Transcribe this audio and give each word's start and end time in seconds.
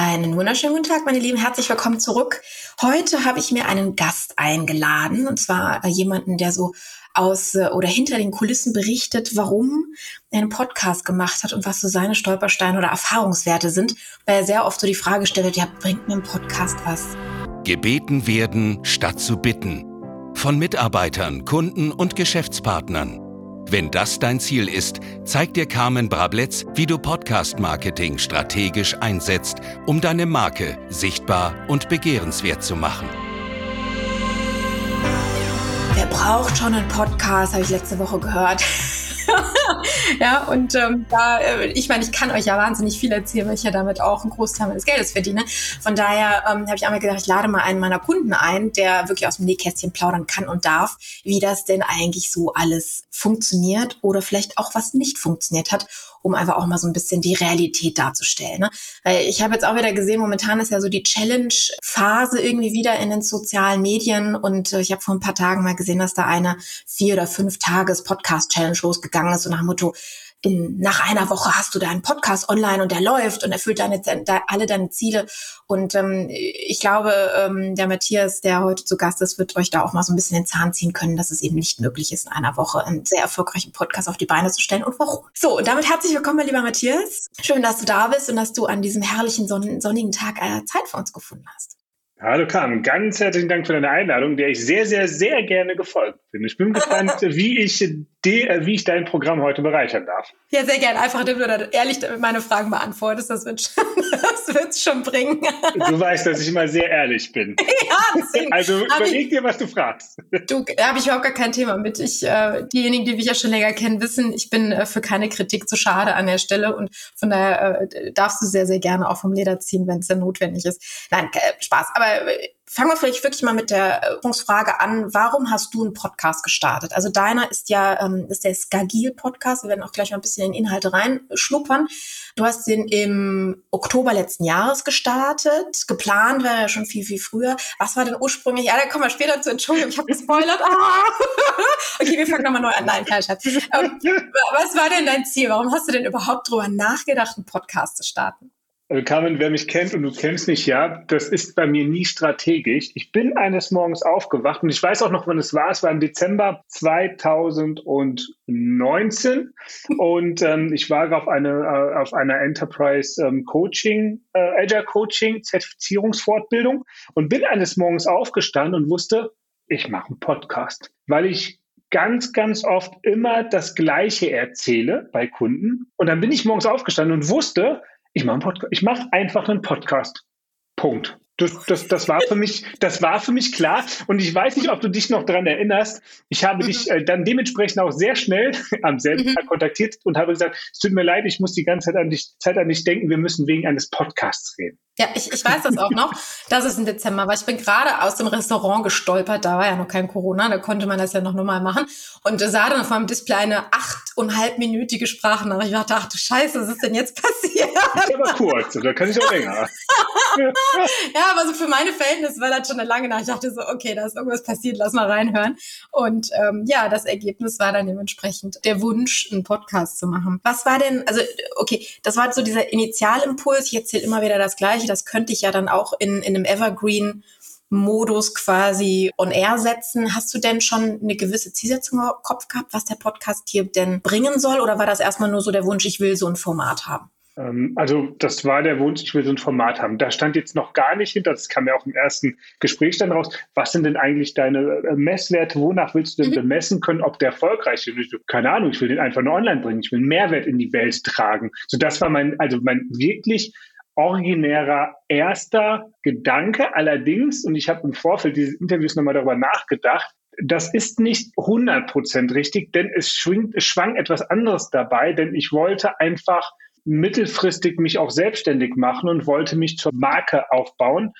Einen 0.00 0.36
wunderschönen 0.36 0.76
guten 0.76 0.88
Tag, 0.88 1.04
meine 1.06 1.18
Lieben. 1.18 1.38
Herzlich 1.38 1.68
willkommen 1.68 1.98
zurück. 1.98 2.40
Heute 2.80 3.24
habe 3.24 3.40
ich 3.40 3.50
mir 3.50 3.66
einen 3.66 3.96
Gast 3.96 4.34
eingeladen, 4.36 5.26
und 5.26 5.40
zwar 5.40 5.84
äh, 5.84 5.88
jemanden, 5.88 6.36
der 6.38 6.52
so 6.52 6.72
aus 7.14 7.56
äh, 7.56 7.70
oder 7.72 7.88
hinter 7.88 8.16
den 8.16 8.30
Kulissen 8.30 8.72
berichtet, 8.72 9.34
warum 9.34 9.86
er 10.30 10.38
einen 10.38 10.50
Podcast 10.50 11.04
gemacht 11.04 11.42
hat 11.42 11.52
und 11.52 11.66
was 11.66 11.80
so 11.80 11.88
seine 11.88 12.14
Stolpersteine 12.14 12.78
oder 12.78 12.86
Erfahrungswerte 12.86 13.70
sind, 13.70 13.96
weil 14.24 14.36
er 14.36 14.44
sehr 14.44 14.66
oft 14.66 14.80
so 14.80 14.86
die 14.86 14.94
Frage 14.94 15.26
stellt, 15.26 15.56
ja, 15.56 15.66
bringt 15.80 16.06
mir 16.06 16.14
ein 16.14 16.22
Podcast 16.22 16.76
was? 16.84 17.04
Gebeten 17.64 18.28
werden 18.28 18.78
statt 18.84 19.18
zu 19.18 19.36
bitten. 19.36 19.84
Von 20.34 20.60
Mitarbeitern, 20.60 21.44
Kunden 21.44 21.90
und 21.90 22.14
Geschäftspartnern. 22.14 23.27
Wenn 23.70 23.90
das 23.90 24.18
dein 24.18 24.40
Ziel 24.40 24.66
ist, 24.66 25.00
zeigt 25.24 25.56
dir 25.56 25.66
Carmen 25.66 26.08
Brabletz, 26.08 26.64
wie 26.74 26.86
du 26.86 26.96
Podcast-Marketing 26.96 28.16
strategisch 28.16 28.96
einsetzt, 29.00 29.58
um 29.84 30.00
deine 30.00 30.24
Marke 30.24 30.78
sichtbar 30.88 31.54
und 31.68 31.90
begehrenswert 31.90 32.62
zu 32.62 32.76
machen. 32.76 33.06
Wer 35.92 36.06
braucht 36.06 36.56
schon 36.56 36.72
einen 36.72 36.88
Podcast, 36.88 37.52
habe 37.52 37.62
ich 37.62 37.68
letzte 37.68 37.98
Woche 37.98 38.18
gehört. 38.18 38.64
ja, 40.20 40.44
und 40.44 40.74
ähm, 40.74 41.06
da, 41.10 41.38
äh, 41.38 41.66
ich 41.66 41.88
meine, 41.88 42.04
ich 42.04 42.12
kann 42.12 42.30
euch 42.30 42.46
ja 42.46 42.56
wahnsinnig 42.56 42.98
viel 42.98 43.12
erzählen, 43.12 43.46
weil 43.46 43.54
ich 43.54 43.62
ja 43.62 43.70
damit 43.70 44.00
auch 44.00 44.22
einen 44.22 44.30
Großteil 44.30 44.68
meines 44.68 44.84
Geldes 44.84 45.12
verdiene. 45.12 45.44
Von 45.80 45.94
daher 45.94 46.44
ähm, 46.50 46.66
habe 46.66 46.76
ich 46.76 46.84
einmal 46.84 47.00
gedacht, 47.00 47.20
ich 47.20 47.26
lade 47.26 47.48
mal 47.48 47.62
einen 47.62 47.80
meiner 47.80 47.98
Kunden 47.98 48.32
ein, 48.32 48.72
der 48.72 49.08
wirklich 49.08 49.26
aus 49.26 49.36
dem 49.36 49.46
Nähkästchen 49.46 49.92
plaudern 49.92 50.26
kann 50.26 50.48
und 50.48 50.64
darf, 50.64 50.96
wie 51.24 51.40
das 51.40 51.64
denn 51.64 51.82
eigentlich 51.82 52.30
so 52.32 52.52
alles 52.54 53.04
funktioniert 53.10 53.98
oder 54.02 54.22
vielleicht 54.22 54.58
auch 54.58 54.74
was 54.74 54.94
nicht 54.94 55.18
funktioniert 55.18 55.72
hat 55.72 55.86
um 56.28 56.34
einfach 56.34 56.56
auch 56.56 56.66
mal 56.66 56.78
so 56.78 56.86
ein 56.86 56.92
bisschen 56.92 57.20
die 57.20 57.34
Realität 57.34 57.98
darzustellen. 57.98 58.60
Ne? 58.60 58.70
Weil 59.02 59.26
ich 59.26 59.42
habe 59.42 59.54
jetzt 59.54 59.64
auch 59.64 59.74
wieder 59.74 59.92
gesehen, 59.92 60.20
momentan 60.20 60.60
ist 60.60 60.70
ja 60.70 60.80
so 60.80 60.88
die 60.88 61.02
Challenge-Phase 61.02 62.40
irgendwie 62.40 62.72
wieder 62.72 62.98
in 62.98 63.10
den 63.10 63.22
sozialen 63.22 63.82
Medien 63.82 64.36
und 64.36 64.72
äh, 64.72 64.80
ich 64.80 64.92
habe 64.92 65.00
vor 65.00 65.14
ein 65.14 65.20
paar 65.20 65.34
Tagen 65.34 65.64
mal 65.64 65.74
gesehen, 65.74 65.98
dass 65.98 66.14
da 66.14 66.24
eine 66.26 66.56
vier 66.86 67.14
oder 67.14 67.26
fünf 67.26 67.58
Tages 67.58 68.04
Podcast-Challenge 68.04 68.78
losgegangen 68.82 69.32
ist 69.32 69.46
und 69.46 69.52
nach 69.52 69.60
dem 69.60 69.66
Motto, 69.66 69.94
in, 70.42 70.78
nach 70.78 71.08
einer 71.10 71.28
Woche 71.30 71.56
hast 71.56 71.74
du 71.74 71.78
deinen 71.78 72.02
Podcast 72.02 72.48
online 72.48 72.82
und 72.82 72.92
der 72.92 73.00
läuft 73.00 73.44
und 73.44 73.52
erfüllt 73.52 73.80
deine, 73.80 74.00
de, 74.00 74.40
alle 74.46 74.66
deine 74.66 74.90
Ziele. 74.90 75.26
Und 75.66 75.94
ähm, 75.94 76.28
ich 76.30 76.80
glaube, 76.80 77.12
ähm, 77.36 77.74
der 77.74 77.88
Matthias, 77.88 78.40
der 78.40 78.62
heute 78.62 78.84
zu 78.84 78.96
Gast 78.96 79.20
ist, 79.20 79.38
wird 79.38 79.56
euch 79.56 79.70
da 79.70 79.82
auch 79.82 79.92
mal 79.92 80.02
so 80.02 80.12
ein 80.12 80.16
bisschen 80.16 80.36
den 80.36 80.46
Zahn 80.46 80.72
ziehen 80.72 80.92
können, 80.92 81.16
dass 81.16 81.30
es 81.30 81.42
eben 81.42 81.56
nicht 81.56 81.80
möglich 81.80 82.12
ist, 82.12 82.26
in 82.26 82.32
einer 82.32 82.56
Woche 82.56 82.84
einen 82.84 83.04
sehr 83.04 83.22
erfolgreichen 83.22 83.72
Podcast 83.72 84.08
auf 84.08 84.16
die 84.16 84.26
Beine 84.26 84.50
zu 84.50 84.60
stellen 84.60 84.84
und 84.84 84.98
warum. 84.98 85.24
So, 85.34 85.58
und 85.58 85.66
damit 85.66 85.88
herzlich 85.90 86.14
willkommen, 86.14 86.36
mein 86.36 86.46
lieber 86.46 86.62
Matthias. 86.62 87.26
Schön, 87.40 87.62
dass 87.62 87.78
du 87.78 87.84
da 87.84 88.06
bist 88.08 88.30
und 88.30 88.36
dass 88.36 88.52
du 88.52 88.66
an 88.66 88.82
diesem 88.82 89.02
herrlichen 89.02 89.48
sonnigen 89.48 90.12
Tag 90.12 90.36
äh, 90.40 90.64
Zeit 90.64 90.86
für 90.86 90.98
uns 90.98 91.12
gefunden 91.12 91.46
hast. 91.54 91.77
Hallo 92.20 92.48
Carmen, 92.48 92.82
ganz 92.82 93.20
herzlichen 93.20 93.48
Dank 93.48 93.64
für 93.64 93.74
deine 93.74 93.90
Einladung, 93.90 94.36
der 94.36 94.48
ich 94.48 94.66
sehr, 94.66 94.86
sehr, 94.86 95.06
sehr 95.06 95.44
gerne 95.44 95.76
gefolgt 95.76 96.18
bin. 96.32 96.44
Ich 96.44 96.56
bin 96.56 96.72
gespannt, 96.72 97.14
wie 97.20 97.60
ich, 97.60 97.78
de, 98.24 98.48
äh, 98.48 98.66
wie 98.66 98.74
ich 98.74 98.82
dein 98.82 99.04
Programm 99.04 99.40
heute 99.40 99.62
bereichern 99.62 100.04
darf. 100.04 100.28
Ja, 100.50 100.64
sehr 100.64 100.80
gerne. 100.80 101.00
Einfach, 101.00 101.20
indem 101.20 101.38
du 101.38 101.46
da 101.46 101.58
ehrlich 101.70 101.98
meine 102.18 102.40
Fragen 102.40 102.70
beantwortest. 102.70 103.30
Das 103.30 103.44
wird 103.44 103.60
schon, 103.60 103.84
das 104.10 104.52
wird's 104.52 104.82
schon 104.82 105.04
bringen. 105.04 105.40
Du 105.88 106.00
weißt, 106.00 106.26
dass 106.26 106.40
ich 106.40 106.48
immer 106.48 106.66
sehr 106.66 106.90
ehrlich 106.90 107.30
bin. 107.32 107.54
Ja, 107.88 107.96
deswegen. 108.16 108.52
Also 108.52 108.84
überleg 108.84 109.30
dir, 109.30 109.42
was 109.42 109.56
du 109.56 109.66
fragst. 109.66 110.18
Du, 110.46 110.64
da 110.76 110.88
habe 110.88 110.98
ich 110.98 111.04
überhaupt 111.04 111.24
gar 111.24 111.32
kein 111.32 111.52
Thema 111.52 111.76
mit. 111.78 111.98
Ich, 111.98 112.22
äh, 112.22 112.64
diejenigen, 112.70 113.06
die 113.06 113.14
mich 113.14 113.24
ja 113.24 113.34
schon 113.34 113.50
länger 113.50 113.72
kennen, 113.72 114.02
wissen, 114.02 114.32
ich 114.34 114.50
bin 114.50 114.72
äh, 114.72 114.84
für 114.84 115.00
keine 115.00 115.28
Kritik 115.28 115.68
zu 115.68 115.76
schade 115.76 116.14
an 116.14 116.26
der 116.26 116.38
Stelle 116.38 116.76
und 116.76 116.90
von 117.16 117.30
daher 117.30 117.88
äh, 117.90 118.12
darfst 118.12 118.42
du 118.42 118.46
sehr, 118.46 118.66
sehr 118.66 118.78
gerne 118.78 119.08
auch 119.08 119.20
vom 119.20 119.32
Leder 119.32 119.58
ziehen, 119.60 119.86
wenn 119.86 120.00
es 120.00 120.08
dann 120.08 120.18
notwendig 120.18 120.66
ist. 120.66 120.82
Nein, 121.10 121.30
äh, 121.32 121.62
Spaß. 121.62 121.88
Aber 121.94 122.07
äh, 122.16 122.48
fangen 122.68 122.90
wir 122.90 122.96
vielleicht 122.96 123.24
wirklich 123.24 123.42
mal 123.42 123.54
mit 123.54 123.70
der 123.70 124.18
Übungsfrage 124.18 124.80
an. 124.80 125.12
Warum 125.14 125.50
hast 125.50 125.72
du 125.74 125.84
einen 125.84 125.94
Podcast 125.94 126.42
gestartet? 126.42 126.92
Also 126.92 127.08
deiner 127.08 127.50
ist 127.50 127.70
ja 127.70 128.04
ähm, 128.04 128.26
ist 128.28 128.44
der 128.44 128.54
Skagil 128.54 129.12
Podcast. 129.12 129.64
Wir 129.64 129.70
werden 129.70 129.82
auch 129.82 129.92
gleich 129.92 130.10
mal 130.10 130.18
ein 130.18 130.22
bisschen 130.22 130.52
in 130.52 130.64
Inhalte 130.64 130.92
reinschnuppern. 130.92 131.88
Du 132.36 132.44
hast 132.44 132.66
den 132.66 132.86
im 132.88 133.64
Oktober 133.70 134.12
letzten 134.12 134.44
Jahres 134.44 134.84
gestartet. 134.84 135.86
Geplant 135.86 136.44
war 136.44 136.60
ja 136.62 136.68
schon 136.68 136.86
viel, 136.86 137.04
viel 137.04 137.18
früher. 137.18 137.56
Was 137.78 137.96
war 137.96 138.04
denn 138.04 138.16
ursprünglich? 138.20 138.66
Ja, 138.66 138.74
da 138.76 138.88
kommen 138.88 139.04
wir 139.04 139.10
später 139.10 139.40
zu. 139.40 139.50
Entschuldigung, 139.50 139.90
ich 139.90 139.98
habe 139.98 140.06
gespoilert. 140.06 140.60
Ah! 140.62 141.04
Okay, 142.00 142.16
wir 142.16 142.28
fangen 142.28 142.44
nochmal 142.44 142.62
neu 142.62 142.70
an. 142.70 142.84
Nein, 142.84 143.04
kein 143.04 143.24
Schatz. 143.24 143.44
Ähm, 143.44 143.98
was 144.00 144.76
war 144.76 144.88
denn 144.88 145.04
dein 145.04 145.24
Ziel? 145.24 145.48
Warum 145.50 145.72
hast 145.72 145.88
du 145.88 145.92
denn 145.92 146.04
überhaupt 146.04 146.48
drüber 146.48 146.68
nachgedacht, 146.68 147.36
einen 147.36 147.44
Podcast 147.44 147.96
zu 147.96 148.04
starten? 148.04 148.52
Also 148.90 149.04
Carmen, 149.04 149.38
wer 149.38 149.50
mich 149.50 149.68
kennt 149.68 149.92
und 149.92 150.02
du 150.02 150.10
kennst 150.10 150.48
mich 150.48 150.64
ja, 150.64 151.02
das 151.08 151.28
ist 151.28 151.54
bei 151.54 151.66
mir 151.66 151.86
nie 151.86 152.06
strategisch. 152.06 152.90
Ich 152.94 153.12
bin 153.12 153.36
eines 153.36 153.70
Morgens 153.70 154.02
aufgewacht 154.02 154.62
und 154.62 154.70
ich 154.70 154.82
weiß 154.82 155.02
auch 155.02 155.10
noch, 155.10 155.26
wann 155.26 155.36
es 155.36 155.52
war. 155.52 155.70
Es 155.70 155.82
war 155.82 155.90
im 155.90 156.00
Dezember 156.00 156.64
2019 156.68 159.52
und 159.98 160.40
ähm, 160.40 160.72
ich 160.72 160.88
war 160.88 161.12
auf, 161.12 161.28
eine, 161.28 161.50
äh, 161.50 161.96
auf 161.98 162.14
einer 162.14 162.40
Enterprise 162.40 163.22
ähm, 163.22 163.44
Coaching, 163.44 164.22
äh, 164.32 164.62
Agile 164.62 164.84
Coaching, 164.84 165.42
Zertifizierungsfortbildung 165.42 166.86
und 167.12 167.28
bin 167.28 167.44
eines 167.44 167.76
Morgens 167.76 168.06
aufgestanden 168.06 168.84
und 168.84 168.88
wusste, 168.88 169.32
ich 169.66 169.90
mache 169.90 170.08
einen 170.08 170.18
Podcast, 170.18 170.94
weil 171.06 171.26
ich 171.26 171.60
ganz, 171.90 172.32
ganz 172.32 172.64
oft 172.64 172.94
immer 173.02 173.44
das 173.44 173.74
Gleiche 173.74 174.30
erzähle 174.30 175.10
bei 175.12 175.26
Kunden. 175.26 175.92
Und 175.96 176.06
dann 176.06 176.20
bin 176.20 176.32
ich 176.32 176.46
morgens 176.46 176.64
aufgestanden 176.64 177.14
und 177.14 177.28
wusste, 177.28 177.82
ich 178.12 178.24
mache 178.24 178.34
einen 178.34 178.42
Podcast. 178.42 178.72
Ich 178.72 178.82
mache 178.82 179.08
einfach 179.12 179.48
einen 179.48 179.62
Podcast. 179.62 180.24
Punkt. 180.76 181.18
Das, 181.38 181.52
das, 181.66 181.86
das, 181.86 182.08
war 182.08 182.20
für 182.20 182.34
mich, 182.34 182.64
das 182.80 183.00
war 183.00 183.20
für 183.20 183.30
mich 183.30 183.52
klar. 183.52 183.84
Und 184.08 184.18
ich 184.18 184.34
weiß 184.34 184.56
nicht, 184.56 184.70
ob 184.70 184.80
du 184.80 184.88
dich 184.88 185.08
noch 185.08 185.24
daran 185.24 185.46
erinnerst. 185.46 186.02
Ich 186.28 186.44
habe 186.44 186.64
mhm. 186.64 186.66
dich 186.66 186.90
äh, 186.90 187.04
dann 187.04 187.24
dementsprechend 187.24 187.78
auch 187.78 187.92
sehr 187.92 188.16
schnell 188.16 188.50
am 188.82 188.98
selben 188.98 189.22
mhm. 189.22 189.34
Tag 189.36 189.46
kontaktiert 189.46 189.96
und 190.02 190.18
habe 190.18 190.32
gesagt, 190.32 190.58
es 190.72 190.80
tut 190.80 190.90
mir 190.90 191.04
leid, 191.04 191.24
ich 191.26 191.38
muss 191.38 191.52
die 191.52 191.62
ganze 191.62 191.92
Zeit 191.92 191.96
an 191.96 192.10
dich, 192.10 192.36
Zeit 192.40 192.58
an 192.58 192.68
dich 192.68 192.82
denken, 192.82 193.08
wir 193.08 193.18
müssen 193.18 193.46
wegen 193.46 193.68
eines 193.68 193.88
Podcasts 193.88 194.56
reden. 194.58 194.80
Ja, 194.98 195.06
ich, 195.14 195.32
ich 195.32 195.44
weiß 195.44 195.62
das 195.62 195.78
auch 195.78 195.92
noch, 195.92 196.12
dass 196.48 196.64
es 196.64 196.76
im 196.76 196.84
Dezember 196.84 197.28
war. 197.28 197.34
Ich 197.34 197.46
bin 197.46 197.56
gerade 197.56 198.02
aus 198.02 198.16
dem 198.16 198.26
Restaurant 198.26 198.82
gestolpert, 198.82 199.44
da 199.44 199.58
war 199.58 199.66
ja 199.66 199.76
noch 199.76 199.86
kein 199.86 200.08
Corona, 200.08 200.48
da 200.48 200.58
konnte 200.58 200.88
man 200.88 200.98
das 200.98 201.12
ja 201.12 201.20
noch 201.20 201.34
normal 201.34 201.60
machen. 201.60 201.86
Und 202.24 202.40
sah 202.40 202.68
dann 202.68 202.80
auf 202.80 202.90
meinem 202.90 203.06
Display 203.06 203.36
eine 203.36 203.72
acht 203.72 204.07
und 204.18 204.36
halbminütige 204.36 205.06
Sprachnachricht. 205.06 205.68
Ich 205.68 205.72
dachte, 205.72 205.94
ach 205.96 206.08
du 206.08 206.18
Scheiße, 206.18 206.60
was 206.60 206.68
ist 206.68 206.82
denn 206.82 206.94
jetzt 206.94 207.22
passiert? 207.22 207.70
Das 207.94 208.08
ist 208.08 208.14
aber 208.14 208.32
kurz, 208.34 208.74
da 208.74 208.92
kann 208.92 209.10
ich 209.10 209.22
auch 209.22 209.30
länger. 209.30 209.68
ja, 210.38 211.24
aber 211.32 211.46
so 211.46 211.54
für 211.54 211.68
meine 211.68 211.92
Verhältnisse 211.92 212.40
war 212.40 212.50
das 212.50 212.66
schon 212.66 212.80
eine 212.80 212.88
lange 212.88 213.08
Nacht. 213.08 213.22
Ich 213.22 213.26
dachte 213.28 213.52
so, 213.52 213.60
okay, 213.68 213.94
da 213.94 214.06
ist 214.06 214.16
irgendwas 214.16 214.42
passiert, 214.42 214.76
lass 214.76 214.92
mal 214.92 215.06
reinhören. 215.06 215.56
Und 215.92 216.30
ähm, 216.34 216.64
ja, 216.66 216.88
das 216.88 217.04
Ergebnis 217.04 217.60
war 217.60 217.72
dann 217.72 217.86
dementsprechend 217.86 218.64
der 218.64 218.82
Wunsch, 218.82 219.28
einen 219.30 219.44
Podcast 219.44 219.98
zu 219.98 220.06
machen. 220.08 220.40
Was 220.42 220.66
war 220.66 220.78
denn, 220.78 221.06
also 221.06 221.20
okay, 221.56 221.86
das 222.02 222.16
war 222.16 222.32
so 222.32 222.42
dieser 222.42 222.72
Initialimpuls. 222.72 223.66
Ich 223.66 223.76
erzähle 223.76 224.02
immer 224.02 224.20
wieder 224.20 224.38
das 224.38 224.56
Gleiche 224.56 224.88
das 224.88 225.04
könnte 225.04 225.32
ich 225.32 225.42
ja 225.42 225.52
dann 225.52 225.68
auch 225.68 225.92
in, 225.98 226.22
in 226.22 226.34
einem 226.34 226.44
Evergreen 226.44 227.22
Modus 227.70 228.34
quasi 228.34 229.10
on 229.16 229.30
air 229.30 229.58
setzen. 229.58 230.14
Hast 230.14 230.32
du 230.34 230.38
denn 230.38 230.60
schon 230.60 231.00
eine 231.02 231.16
gewisse 231.16 231.52
Zielsetzung 231.52 232.00
im 232.00 232.10
Kopf 232.22 232.48
gehabt, 232.48 232.72
was 232.72 232.84
der 232.84 232.96
Podcast 232.96 233.48
hier 233.48 233.64
denn 233.64 234.00
bringen 234.00 234.38
soll? 234.38 234.60
Oder 234.60 234.78
war 234.78 234.86
das 234.86 235.00
erstmal 235.00 235.30
nur 235.30 235.40
so 235.40 235.50
der 235.50 235.64
Wunsch, 235.64 235.84
ich 235.86 236.00
will 236.00 236.16
so 236.16 236.26
ein 236.26 236.36
Format 236.36 236.86
haben? 236.86 237.10
Ähm, 237.38 237.72
also 237.76 238.14
das 238.18 238.44
war 238.44 238.62
der 238.62 238.78
Wunsch, 238.78 239.02
ich 239.02 239.14
will 239.14 239.24
so 239.24 239.30
ein 239.30 239.38
Format 239.38 239.80
haben. 239.80 239.98
Da 239.98 240.10
stand 240.10 240.36
jetzt 240.36 240.54
noch 240.54 240.72
gar 240.72 240.96
nicht 240.96 241.12
hinter, 241.12 241.30
das 241.30 241.48
kam 241.48 241.66
ja 241.66 241.74
auch 241.74 241.86
im 241.86 241.94
ersten 241.94 242.36
Gespräch 242.60 242.98
dann 242.98 243.12
raus. 243.12 243.30
Was 243.54 243.72
sind 243.72 243.84
denn 243.84 243.96
eigentlich 243.96 244.34
deine 244.34 244.58
äh, 244.58 244.96
Messwerte? 244.96 245.60
Wonach 245.60 245.94
willst 245.94 246.18
du 246.18 246.24
denn 246.24 246.32
mhm. 246.32 246.48
bemessen 246.48 246.80
können, 246.80 247.02
ob 247.02 247.18
der 247.18 247.28
erfolgreich 247.28 247.86
ist? 247.86 248.16
Keine 248.26 248.50
Ahnung, 248.50 248.70
ich 248.70 248.80
will 248.80 248.88
den 248.88 248.98
einfach 248.98 249.22
nur 249.22 249.34
online 249.34 249.60
bringen. 249.60 249.80
Ich 249.82 249.92
will 249.92 250.00
Mehrwert 250.00 250.46
in 250.46 250.58
die 250.58 250.72
Welt 250.72 251.02
tragen. 251.04 251.50
So 251.68 251.78
das 251.78 252.00
war 252.00 252.10
mein, 252.10 252.38
also 252.40 252.58
mein 252.60 252.88
wirklich 252.90 253.52
originärer 253.98 254.94
erster 255.08 255.90
Gedanke. 256.02 256.74
Allerdings, 256.74 257.44
und 257.44 257.56
ich 257.56 257.68
habe 257.68 257.80
im 257.82 257.92
Vorfeld 257.92 258.36
dieses 258.36 258.60
Interviews 258.60 258.94
nochmal 258.94 259.14
darüber 259.14 259.36
nachgedacht, 259.36 260.14
das 260.40 260.72
ist 260.72 261.00
nicht 261.00 261.36
100% 261.36 262.32
richtig, 262.32 262.72
denn 262.72 262.88
es, 262.94 263.12
schwingt, 263.12 263.56
es 263.56 263.64
schwang 263.64 263.96
etwas 263.96 264.22
anderes 264.22 264.70
dabei, 264.70 265.12
denn 265.12 265.34
ich 265.34 265.50
wollte 265.50 265.98
einfach 265.98 266.52
mittelfristig 266.84 267.80
mich 267.80 267.98
auch 267.98 268.10
selbstständig 268.10 268.76
machen 268.76 269.10
und 269.10 269.26
wollte 269.26 269.56
mich 269.56 269.76
zur 269.78 269.92
Marke 269.92 270.50
aufbauen. 270.52 271.12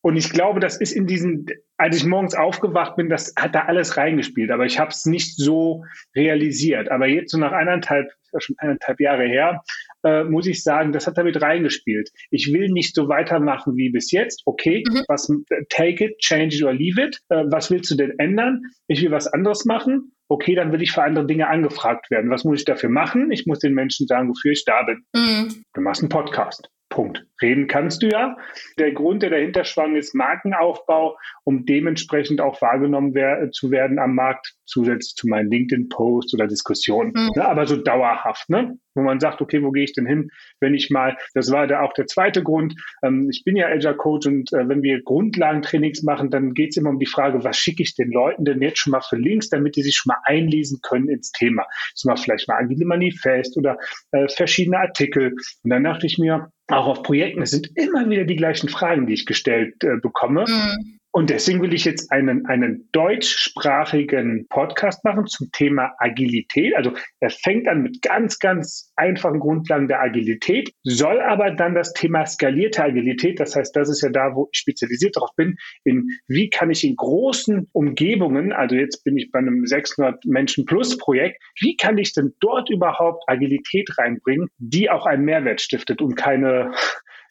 Und 0.00 0.16
ich 0.16 0.30
glaube, 0.30 0.60
das 0.60 0.80
ist 0.80 0.92
in 0.92 1.08
diesen, 1.08 1.46
als 1.76 1.96
ich 1.96 2.06
morgens 2.06 2.36
aufgewacht 2.36 2.94
bin, 2.94 3.10
das 3.10 3.34
hat 3.36 3.56
da 3.56 3.62
alles 3.64 3.96
reingespielt, 3.96 4.52
aber 4.52 4.66
ich 4.66 4.78
habe 4.78 4.90
es 4.90 5.04
nicht 5.04 5.36
so 5.36 5.84
realisiert. 6.14 6.90
Aber 6.92 7.08
jetzt 7.08 7.32
so 7.32 7.38
nach 7.38 7.52
eineinhalb, 7.52 8.08
schon 8.38 8.56
eineinhalb 8.58 9.00
Jahre 9.00 9.24
her, 9.24 9.62
äh, 10.04 10.24
muss 10.24 10.46
ich 10.46 10.62
sagen, 10.62 10.92
das 10.92 11.06
hat 11.06 11.18
damit 11.18 11.40
reingespielt. 11.40 12.10
Ich 12.30 12.52
will 12.52 12.68
nicht 12.68 12.94
so 12.94 13.08
weitermachen 13.08 13.76
wie 13.76 13.90
bis 13.90 14.10
jetzt. 14.10 14.42
Okay, 14.46 14.82
mhm. 14.88 15.04
was 15.08 15.30
take 15.68 16.04
it, 16.04 16.18
change 16.18 16.56
it 16.56 16.62
or 16.62 16.72
leave 16.72 17.00
it. 17.00 17.20
Äh, 17.28 17.44
was 17.50 17.70
willst 17.70 17.90
du 17.90 17.96
denn 17.96 18.18
ändern? 18.18 18.62
Ich 18.86 19.02
will 19.02 19.10
was 19.10 19.26
anderes 19.26 19.64
machen. 19.64 20.12
Okay, 20.28 20.54
dann 20.54 20.72
will 20.72 20.82
ich 20.82 20.92
für 20.92 21.02
andere 21.02 21.26
Dinge 21.26 21.48
angefragt 21.48 22.10
werden. 22.10 22.30
Was 22.30 22.44
muss 22.44 22.60
ich 22.60 22.64
dafür 22.64 22.88
machen? 22.88 23.32
Ich 23.32 23.46
muss 23.46 23.58
den 23.58 23.74
Menschen 23.74 24.06
sagen, 24.06 24.28
wofür 24.28 24.52
ich 24.52 24.64
da 24.64 24.82
bin. 24.84 25.04
Mhm. 25.14 25.64
Du 25.74 25.80
machst 25.80 26.02
einen 26.02 26.08
Podcast. 26.08 26.70
Punkt. 27.00 27.26
Reden 27.40 27.66
kannst 27.66 28.02
du 28.02 28.08
ja. 28.08 28.36
Der 28.78 28.92
Grund, 28.92 29.22
der 29.22 29.30
dahinter 29.30 29.64
schwang, 29.64 29.96
ist 29.96 30.14
Markenaufbau, 30.14 31.16
um 31.44 31.64
dementsprechend 31.64 32.42
auch 32.42 32.60
wahrgenommen 32.60 33.14
wer 33.14 33.50
zu 33.52 33.70
werden 33.70 33.98
am 33.98 34.14
Markt, 34.14 34.54
zusätzlich 34.66 35.14
zu 35.14 35.26
meinen 35.26 35.50
LinkedIn-Posts 35.50 36.34
oder 36.34 36.46
Diskussionen. 36.46 37.12
Mhm. 37.14 37.30
Ne, 37.36 37.44
aber 37.46 37.66
so 37.66 37.76
dauerhaft, 37.76 38.50
ne? 38.50 38.78
wo 38.94 39.02
man 39.02 39.20
sagt, 39.20 39.40
okay, 39.40 39.62
wo 39.62 39.70
gehe 39.70 39.84
ich 39.84 39.92
denn 39.92 40.06
hin, 40.06 40.30
wenn 40.60 40.74
ich 40.74 40.90
mal, 40.90 41.16
das 41.34 41.50
war 41.50 41.66
da 41.66 41.80
auch 41.82 41.92
der 41.92 42.06
zweite 42.06 42.42
Grund, 42.42 42.74
ähm, 43.02 43.28
ich 43.30 43.44
bin 43.44 43.56
ja 43.56 43.68
Agile 43.68 43.96
Coach 43.96 44.26
und 44.26 44.52
äh, 44.52 44.68
wenn 44.68 44.82
wir 44.82 45.02
Grundlagentrainings 45.02 46.02
machen, 46.02 46.30
dann 46.30 46.54
geht 46.54 46.70
es 46.70 46.76
immer 46.76 46.90
um 46.90 46.98
die 46.98 47.06
Frage, 47.06 47.42
was 47.44 47.56
schicke 47.56 47.82
ich 47.82 47.94
den 47.94 48.10
Leuten 48.10 48.44
denn 48.44 48.60
jetzt 48.60 48.78
schon 48.78 48.90
mal 48.90 49.00
für 49.00 49.16
Links, 49.16 49.48
damit 49.48 49.76
die 49.76 49.82
sich 49.82 49.96
schon 49.96 50.10
mal 50.10 50.20
einlesen 50.24 50.80
können 50.82 51.08
ins 51.08 51.32
Thema. 51.32 51.64
Zum 51.94 52.10
Beispiel 52.10 52.34
vielleicht 52.34 52.48
mal 52.48 52.62
Agile 52.62 52.84
Manifest 52.84 53.56
oder 53.56 53.78
äh, 54.12 54.28
verschiedene 54.28 54.78
Artikel. 54.78 55.34
Und 55.62 55.70
dann 55.70 55.84
dachte 55.84 56.06
ich 56.06 56.18
mir, 56.18 56.50
auch 56.72 56.86
auf 56.86 57.02
Projekten, 57.02 57.42
es 57.42 57.50
sind 57.50 57.70
immer 57.76 58.08
wieder 58.08 58.24
die 58.24 58.36
gleichen 58.36 58.68
Fragen, 58.68 59.06
die 59.06 59.14
ich 59.14 59.26
gestellt 59.26 59.82
äh, 59.82 59.96
bekomme. 59.96 60.44
Mhm. 60.48 60.99
Und 61.12 61.28
deswegen 61.28 61.60
will 61.60 61.74
ich 61.74 61.84
jetzt 61.84 62.12
einen, 62.12 62.46
einen 62.46 62.88
deutschsprachigen 62.92 64.46
Podcast 64.48 65.04
machen 65.04 65.26
zum 65.26 65.50
Thema 65.50 65.92
Agilität. 65.98 66.76
Also 66.76 66.92
er 67.18 67.30
fängt 67.30 67.66
an 67.66 67.82
mit 67.82 68.00
ganz, 68.00 68.38
ganz 68.38 68.92
einfachen 68.94 69.40
Grundlagen 69.40 69.88
der 69.88 70.00
Agilität, 70.00 70.72
soll 70.84 71.20
aber 71.20 71.50
dann 71.50 71.74
das 71.74 71.92
Thema 71.94 72.26
skalierte 72.26 72.84
Agilität, 72.84 73.40
das 73.40 73.56
heißt, 73.56 73.74
das 73.74 73.88
ist 73.88 74.02
ja 74.02 74.10
da, 74.10 74.36
wo 74.36 74.48
ich 74.52 74.58
spezialisiert 74.60 75.16
darauf 75.16 75.30
bin, 75.36 75.56
in 75.84 76.06
wie 76.28 76.48
kann 76.48 76.70
ich 76.70 76.84
in 76.84 76.94
großen 76.94 77.68
Umgebungen, 77.72 78.52
also 78.52 78.76
jetzt 78.76 79.02
bin 79.02 79.16
ich 79.16 79.32
bei 79.32 79.40
einem 79.40 79.66
600 79.66 80.24
Menschen 80.26 80.64
plus 80.64 80.96
Projekt, 80.96 81.42
wie 81.60 81.76
kann 81.76 81.98
ich 81.98 82.12
denn 82.12 82.34
dort 82.40 82.70
überhaupt 82.70 83.24
Agilität 83.26 83.90
reinbringen, 83.98 84.48
die 84.58 84.90
auch 84.90 85.06
einen 85.06 85.24
Mehrwert 85.24 85.60
stiftet 85.60 86.00
und 86.00 86.14
keine 86.14 86.70